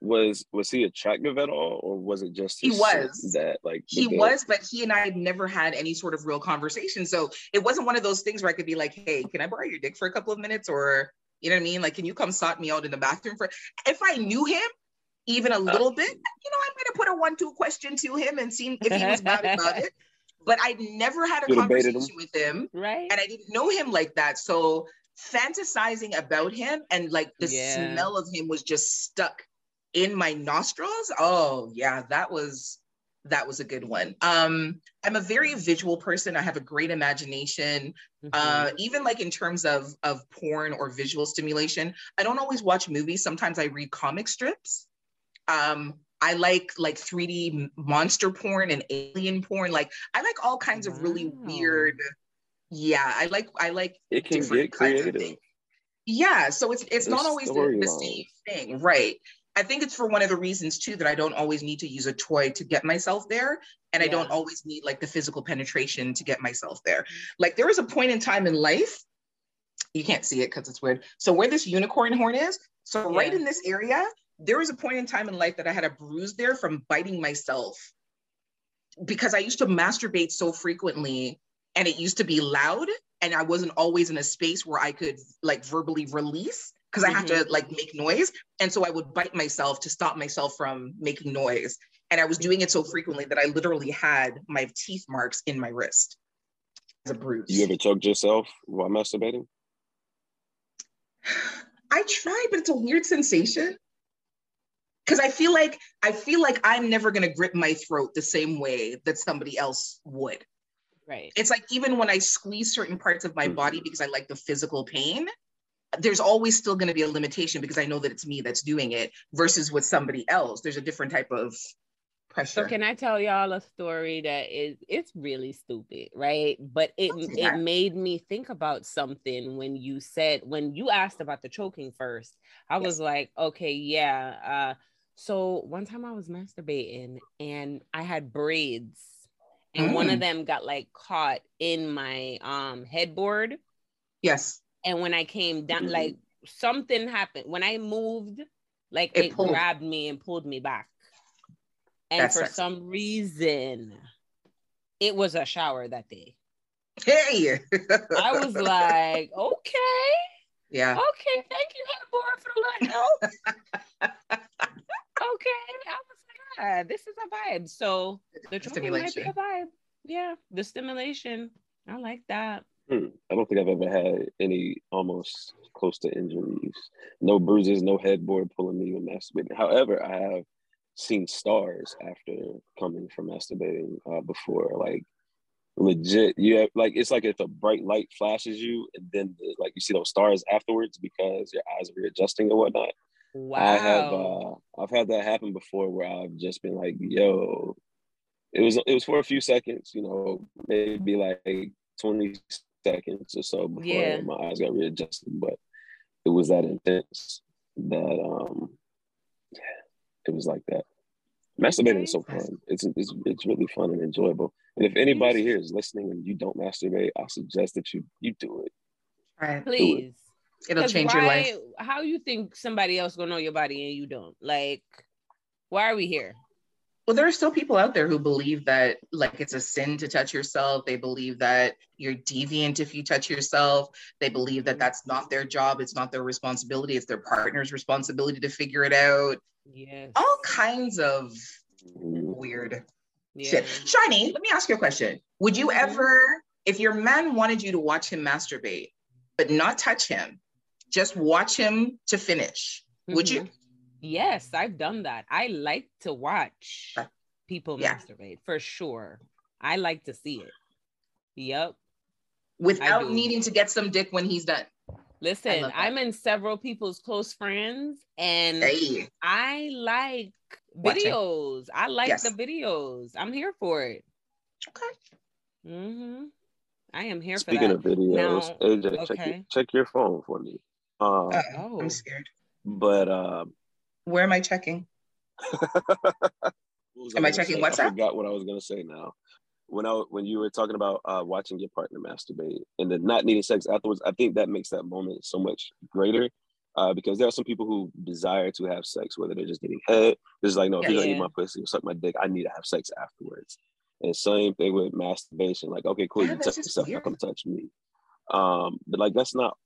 [0.00, 3.32] Was was he attractive at all, or was it just He was.
[3.32, 4.20] that like he build?
[4.20, 7.04] was, but he and I had never had any sort of real conversation.
[7.04, 9.48] So it wasn't one of those things where I could be like, hey, can I
[9.48, 10.68] borrow your dick for a couple of minutes?
[10.68, 11.82] Or, you know what I mean?
[11.82, 13.50] Like, can you come sort me out in the bathroom for
[13.86, 14.62] if I knew him
[15.26, 16.08] even a little bit,
[16.44, 19.04] you know, I might have put a one-two question to him and seen if he
[19.04, 19.92] was mad about it.
[20.46, 21.70] But I'd never had a You'd have him?
[21.70, 22.68] conversation with him.
[22.72, 23.08] Right?
[23.10, 24.38] and I didn't know him like that.
[24.38, 24.86] So
[25.18, 27.72] fantasizing about him and like the Yeah.
[27.90, 29.42] smell of him was just stuck
[30.04, 31.12] in my nostrils.
[31.18, 32.78] Oh yeah, that was
[33.24, 34.14] that was a good one.
[34.22, 36.36] Um, I'm a very visual person.
[36.36, 37.94] I have a great imagination.
[38.24, 38.30] Mhm.
[38.32, 42.88] Uh, even like in terms of of porn or visual stimulation, I don't always watch
[42.88, 43.22] movies.
[43.22, 44.86] Sometimes I read comic strips.
[45.46, 49.70] Um, I like like 3D monster porn and alien porn.
[49.70, 51.98] Like I like all kinds of really weird.
[52.70, 55.36] Yeah, I like I like It can different get creative.
[56.06, 59.16] Yeah, so it's it's not always the, the same thing, right?
[59.58, 61.88] I think it's for one of the reasons too that I don't always need to
[61.88, 63.58] use a toy to get myself there,
[63.92, 67.04] and I don't always need like the physical penetration to get myself there.
[67.40, 69.02] Like there was a point in time in life,
[69.94, 71.02] you can't see it because it's weird.
[71.18, 74.04] So where this unicorn horn is, so right in this area,
[74.38, 76.84] there was a point in time in life that I had a bruise there from
[76.88, 77.76] biting myself
[79.04, 81.40] because I used to masturbate so frequently
[81.74, 82.86] and it used to be loud
[83.20, 87.10] and I wasn't always in a space where I could like verbally release because I
[87.10, 87.50] have to mm-hmm.
[87.50, 88.32] like make noise.
[88.60, 91.76] And so I would bite myself to stop myself from making noise.
[92.10, 95.60] And I was doing it so frequently that I literally had my teeth marks in
[95.60, 96.16] my wrist
[97.04, 97.46] as a bruise.
[97.48, 99.46] You ever choked yourself while masturbating?
[101.90, 103.76] I try, but it's a weird sensation.
[105.06, 108.60] Cause I feel like I feel like I'm never gonna grip my throat the same
[108.60, 110.44] way that somebody else would.
[111.06, 111.32] right.
[111.34, 113.54] It's like even when I squeeze certain parts of my mm.
[113.54, 115.26] body because I like the physical pain,
[115.98, 118.62] there's always still going to be a limitation because I know that it's me that's
[118.62, 120.60] doing it versus with somebody else.
[120.60, 121.54] There's a different type of
[122.30, 122.62] pressure.
[122.62, 126.56] So can I tell y'all a story that is it's really stupid, right?
[126.60, 131.20] But it Don't it made me think about something when you said when you asked
[131.20, 132.36] about the choking first.
[132.68, 132.86] I Yes.
[132.86, 134.72] was like, okay, yeah.
[134.74, 134.74] Uh
[135.14, 139.00] so one time I was masturbating and I had braids
[139.74, 140.20] and one of Mm.
[140.20, 143.58] them got like caught in my um headboard
[144.22, 144.60] yes.
[144.84, 145.90] And when I came down Mhm.
[145.90, 146.16] like
[146.46, 148.40] something happened when I moved
[148.90, 150.88] like It it, grabbed me and pulled me back.
[152.10, 153.92] And That's for some reason,
[154.98, 156.34] it was a shower that day.
[157.04, 157.60] Hey.
[158.18, 160.08] I was like, okay,
[160.70, 160.96] yeah.
[160.96, 163.22] okay, thank you, headboard, for the help.
[164.02, 165.64] okay.
[165.86, 167.68] I was like, ah, this is a vibe.
[167.68, 168.20] So
[168.50, 169.28] the choking might be Stimulation.
[169.28, 169.66] a vibe.
[170.04, 171.50] Yeah, the stimulation.
[171.86, 172.64] I like that.
[172.88, 173.06] Hmm.
[173.30, 176.72] I don't think I've ever had any almost close to injuries.
[177.20, 179.56] No bruises, no headboard pulling me when masturbating.
[179.56, 180.44] However, I have
[180.94, 182.34] seen stars after
[182.78, 184.70] coming from masturbating uh, before.
[184.76, 185.04] Like
[185.76, 189.54] legit, you have like it's like if a bright light flashes you, and then the,
[189.58, 192.90] like you see those stars afterwards because your eyes are readjusting and whatnot.
[193.34, 193.58] Wow.
[193.58, 197.76] I have uh I've had that happen before where I've just been like, yo,
[198.52, 202.40] it was it was for a few seconds, you know, maybe like 20
[202.92, 204.20] seconds or so before Yeah.
[204.22, 205.54] my eyes got readjusted, but
[206.24, 207.42] it was that intense.
[207.76, 208.70] that um
[209.52, 209.80] yeah,
[210.26, 210.84] it was like that.
[211.60, 212.02] Masturbating Okay.
[212.04, 212.58] is so fun.
[212.66, 214.52] It's, it's it's really fun and enjoyable.
[214.76, 218.34] And if anybody here is listening and you don't masturbate, I suggest that you you
[218.38, 218.72] do it.
[219.40, 219.64] Right.
[219.64, 220.14] Please.
[220.68, 220.76] It.
[220.76, 221.54] will change your life.
[221.78, 224.36] How you think somebody else gonna know your body and you don't?
[224.40, 224.82] Like,
[225.68, 226.34] why are we here?
[227.08, 230.08] Well, there are still people out there who believe that like it's a sin to
[230.08, 230.84] touch yourself.
[230.84, 233.88] They believe that you're deviant if you touch yourself.
[234.20, 235.80] They believe that that's not their job.
[235.80, 236.98] It's not their responsibility.
[236.98, 239.38] It's their partner's responsibility to figure it out.
[239.72, 240.10] Yes.
[240.16, 241.32] All kinds of
[241.94, 242.84] weird
[243.34, 243.50] yeah.
[243.52, 243.64] shit.
[243.64, 245.18] Shyni, let me ask you a question.
[245.38, 245.80] Would you Mhm.
[245.80, 248.92] ever, if your man wanted you to watch him masturbate,
[249.38, 250.40] but not touch him,
[250.90, 253.48] just watch him to finish, would you?
[254.00, 255.24] Yes, I've done that.
[255.30, 257.06] I like to watch Uh,
[257.48, 257.96] people yeah.
[257.98, 259.18] masturbate for sure.
[259.60, 260.52] I like to see it.
[261.36, 261.74] Yep.
[262.60, 264.64] Without needing to get some dick when he's done.
[265.20, 265.70] Listen.
[265.74, 270.32] I'm in several people's close friends and Hey, I like
[270.74, 271.04] Watching.
[271.12, 271.66] videos.
[271.74, 272.22] I like Yes.
[272.22, 273.12] the videos.
[273.16, 274.04] I'm here for it.
[274.68, 274.92] okay.
[275.66, 276.24] Mm-hmm.
[276.94, 277.98] I am here Speaking for of that.
[277.98, 280.60] videos, Now- AJ, check your, check your phone for me.
[281.00, 281.80] Um, Uh, Oh.
[281.80, 282.28] I'm scared.
[282.64, 283.52] but um,
[284.08, 284.86] Where am I checking?
[287.16, 287.62] Am I gonna checking say?
[287.62, 287.80] WhatsApp?
[287.80, 289.12] I forgot what I was gonna say now.
[289.68, 293.24] When I when you were talking about uh, watching your partner masturbate and then not
[293.24, 296.28] needing sex afterwards, I think that makes that moment so much greater.
[296.76, 299.80] Uh, because there are some people who desire to have sex, whether they're just getting
[299.86, 300.16] head.
[300.42, 300.94] There's like, no, if Yeah.
[300.94, 303.58] you're gonna eat my pussy or suck my dick, I need to have sex afterwards.
[304.00, 305.70] And same thing with masturbation.
[305.70, 307.04] Like, okay, cool, Yeah, you touch yourself, weird.
[307.04, 307.68] come touch me.
[308.32, 309.56] Um, but like that's not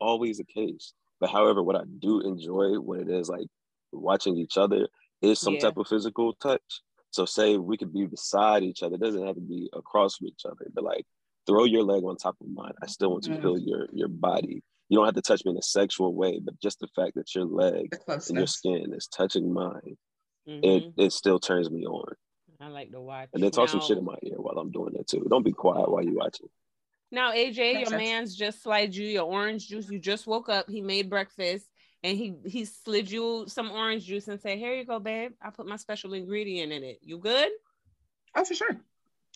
[0.00, 0.92] always the case.
[1.20, 3.48] But however, what I do enjoy when it is like
[3.92, 4.88] watching each other
[5.22, 5.60] is some Yeah.
[5.60, 6.82] type of physical touch.
[7.10, 8.96] So say we could be beside each other.
[8.96, 11.06] It doesn't have to be across from each other, but like
[11.46, 12.74] throw your leg on top of mine.
[12.82, 13.40] I still want to Mm.
[13.42, 14.62] feel your your body.
[14.90, 17.34] You don't have to touch me in a sexual way, but just the fact that
[17.34, 19.96] your leg and your skin is touching mine,
[20.46, 20.64] Mhm.
[20.64, 22.14] it it still turns me on.
[22.60, 23.28] I like to watch.
[23.32, 25.26] And then talk some shit in my ear while I'm doing it too.
[25.30, 26.48] Don't be quiet while you watching.
[27.10, 29.88] Now, AJ, your man's just slid you your orange juice.
[29.88, 30.68] You just woke up.
[30.68, 31.70] He made breakfast
[32.02, 35.32] and he he slid you some orange juice and said, "Here you go, babe.
[35.42, 36.98] I put my special ingredient in it.
[37.02, 37.50] You good?"
[38.34, 38.80] Oh, for sure.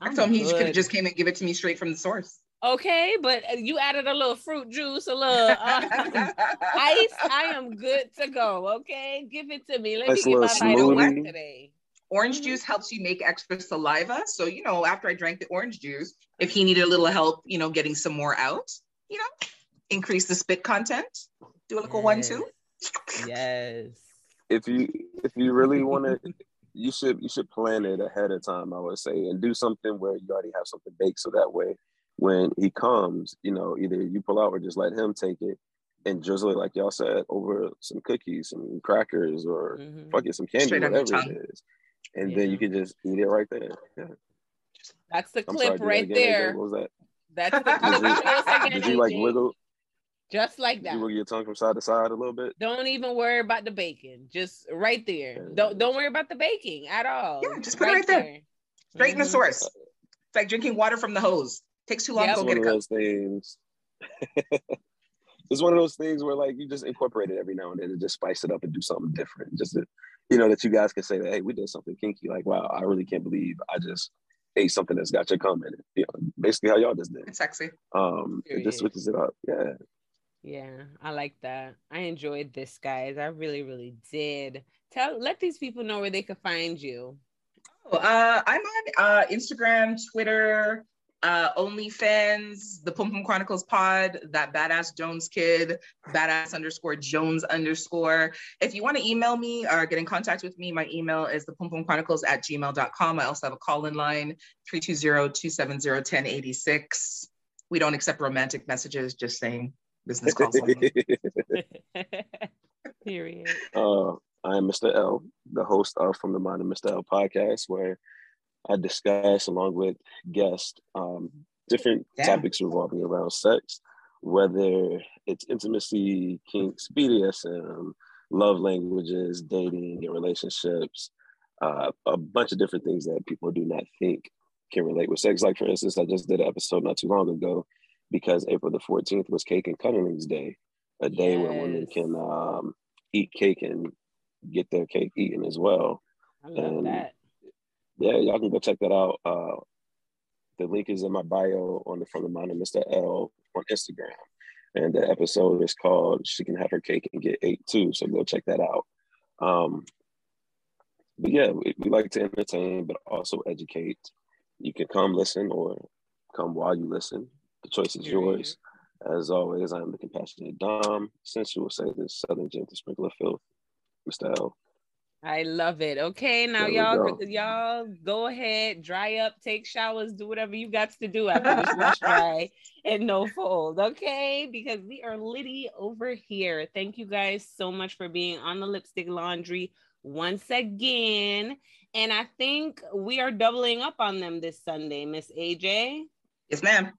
[0.01, 1.79] I I'm told him he could have just came and give it to me straight
[1.79, 2.39] from the source.
[2.65, 5.57] Okay, but uh, you added a little fruit juice, a little uh,
[6.75, 7.15] ice.
[7.29, 8.77] I am good to go.
[8.77, 9.99] Okay, give it to me.
[9.99, 11.73] Let Nice me get my little vitamins today.
[12.11, 12.45] Orange Mhm.
[12.45, 14.23] juice helps you make extra saliva.
[14.27, 17.43] So, you know, after I drank the orange juice, if he needed a little help,
[17.47, 18.71] you know, getting some more out,
[19.09, 19.49] you know,
[19.91, 21.09] increase the spit content,
[21.73, 22.45] do a little one, two.
[23.27, 23.87] Yes.
[24.51, 24.89] if you
[25.25, 26.35] if you really want to
[26.75, 29.99] you should you should plan it ahead of time i would say and do something
[29.99, 31.77] where you already have something baked so that way
[32.17, 35.59] when he comes you know either you pull out or just let him take it
[36.07, 40.11] and drizzle it like y'all said over some cookies some crackers or Mhm.
[40.11, 41.63] fuck it some candy Straight whatever it is
[42.17, 44.05] and then you can just eat it right there yeah.
[45.13, 46.21] That's the i'm clip sorry do that right again, AJ.
[46.25, 46.57] there.
[46.57, 46.91] what was that
[47.35, 48.03] That's the clip.
[48.03, 49.23] Did you- Show us again, did you like AJ.
[49.23, 49.53] wiggle
[50.33, 50.95] Just like that.
[50.95, 53.65] you wiggle your tongue from side to side a little bit Don't even worry about
[53.67, 54.29] the bacon.
[54.33, 55.49] Just right there.
[55.55, 57.43] Don't don't worry about the baking at all.
[57.45, 58.39] Yeah, just put it right there.
[58.95, 59.29] Straight in the Mhm.
[59.29, 59.63] source.
[59.63, 61.61] It's like drinking water from the hose.
[61.87, 62.37] Takes too long Yep.
[62.37, 62.75] to it's go one get of a cup.
[62.75, 63.59] those things.
[65.51, 67.91] it's one of those things where like you just incorporate it every now and then
[67.91, 69.55] and just spice it up and do something different.
[69.59, 69.85] Just to,
[70.31, 72.29] you know that you guys can say that hey, we did something kinky.
[72.29, 74.11] Like wow, I really can't believe I just
[74.57, 75.85] ate something that's got your cum in it.
[75.95, 77.25] You know, basically how y'all just did.
[77.27, 77.71] It's sexy.
[77.95, 79.35] Um, it just switches it up.
[79.47, 79.75] Yeah.
[80.43, 81.77] Yeah, I like that.
[81.91, 83.17] I enjoyed this, guys.
[83.17, 84.65] I really, really did.
[84.91, 87.17] Tell let these people know where they could find you.
[87.91, 90.85] Oh, uh, I'm on uh, Instagram, Twitter,
[91.23, 95.79] uh, OnlyFans, the Pum Pum Chronicles Pod, that badass Jones kid,
[96.09, 98.33] badass underscore Jones underscore.
[98.61, 101.45] If you want to email me or get in contact with me, my email is
[101.45, 103.21] the Pum Pum Chronicles at gmail.com.
[103.21, 104.35] I also have a call in line
[104.73, 107.27] 320-270-1086.
[107.71, 109.75] We don't accept romantic messages, just saying
[110.07, 110.57] business calls.
[113.05, 113.49] Period.
[113.75, 114.13] uh,
[114.45, 114.95] I am Mr.
[114.95, 115.23] L,
[115.53, 116.91] the host of From the Mind of Mr.
[116.91, 117.99] L podcast, where
[118.69, 119.97] I discuss along with
[120.31, 121.31] guests um,
[121.69, 122.27] different Yeah.
[122.27, 123.81] topics revolving around sex,
[124.21, 127.93] whether it's intimacy, kinks, BDSM,
[128.31, 131.11] love languages, dating, and relationships,
[131.61, 134.31] uh, a bunch of different things that people do not think
[134.73, 135.43] can relate with sex.
[135.43, 137.67] Like, for instance, I just did an episode not too long ago
[138.13, 140.57] because April the 14th was Cake and Cunning's Day,
[141.01, 142.75] a day where women can um,
[143.13, 143.91] eat cake and
[144.53, 146.01] get their cake eaten as well.
[146.45, 147.15] I love Um, that.
[147.99, 149.19] Yeah, y'all can go check that out.
[149.25, 149.57] Uh,
[150.59, 152.83] the link is in my bio on the From the Mind of Mr.
[152.93, 154.13] L on Instagram.
[154.75, 158.07] and the episode is called "She Can Have Her Cake and Get Ate Too." So
[158.07, 158.87] go check that out.
[159.41, 159.85] Um,
[161.19, 163.99] but yeah, we, we like to entertain, but also educate.
[164.59, 165.89] You can come listen or
[166.35, 167.29] come while you listen.
[167.63, 168.57] The choice is yours.
[169.05, 173.41] As always, I am the compassionate Dom, sensual say this Southern gentle sprinkle of filth,
[174.09, 174.37] Mr.
[174.39, 174.57] L.
[175.25, 175.99] I love it.
[175.99, 177.19] Okay, now y'all, go.
[177.21, 181.75] y'all go ahead, dry up, take showers, do whatever you got to do after this
[181.77, 182.51] wash dry
[182.85, 183.79] and no fold.
[183.79, 186.67] Okay, because we are litty over here.
[186.75, 191.57] Thank you guys so much for being on the lipstick laundry once again.
[191.95, 196.03] And I think we are doubling up on them this Sunday, Miss AJ.
[196.49, 196.93] Yes, ma'am.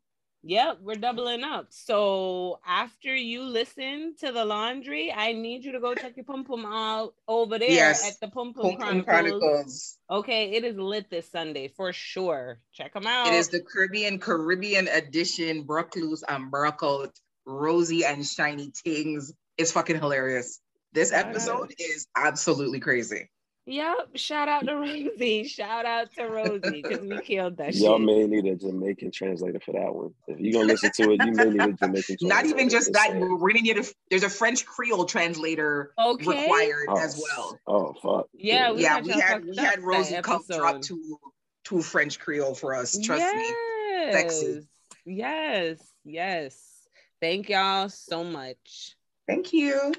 [0.45, 1.67] Yep, we're doubling up.
[1.69, 6.43] So after you listen to the laundry, I need you to go check your pum
[6.43, 8.05] pum out over there yes.
[8.05, 9.05] at the Pum Pum, Chronicles.
[9.05, 9.97] Chronicles.
[10.11, 12.59] Okay, it is lit this Sunday for sure.
[12.73, 13.27] Check them out.
[13.27, 15.63] It is the Caribbean Caribbean edition.
[15.63, 17.11] Brooklyn and Brockout,
[17.45, 19.31] Rosy and Shiny Tings.
[19.57, 20.59] It's fucking hilarious.
[20.91, 23.29] This episode is absolutely crazy.
[23.65, 24.09] Yep.
[24.15, 25.45] Shout out to Rosie.
[25.45, 28.05] Shout out to Rosie because we killed that Y'all shit.
[28.05, 30.13] may need a Jamaican translator for that one.
[30.27, 32.17] If you're gonna listen to it, you may need a Jamaican translator.
[32.27, 36.43] Not even just that, we're gonna need a there's a French Creole translator okay.
[36.43, 37.59] required oh, as well.
[37.65, 38.27] Oh fuck.
[38.33, 41.19] Yeah, we yeah, we had we had Rosie come drop to
[41.65, 42.97] to French Creole for us.
[42.99, 43.35] Trust yes.
[43.35, 44.11] me.
[44.11, 44.67] Sexy.
[45.05, 46.59] Yes, yes.
[47.21, 48.97] Thank y'all so much.
[49.27, 49.93] Thank you.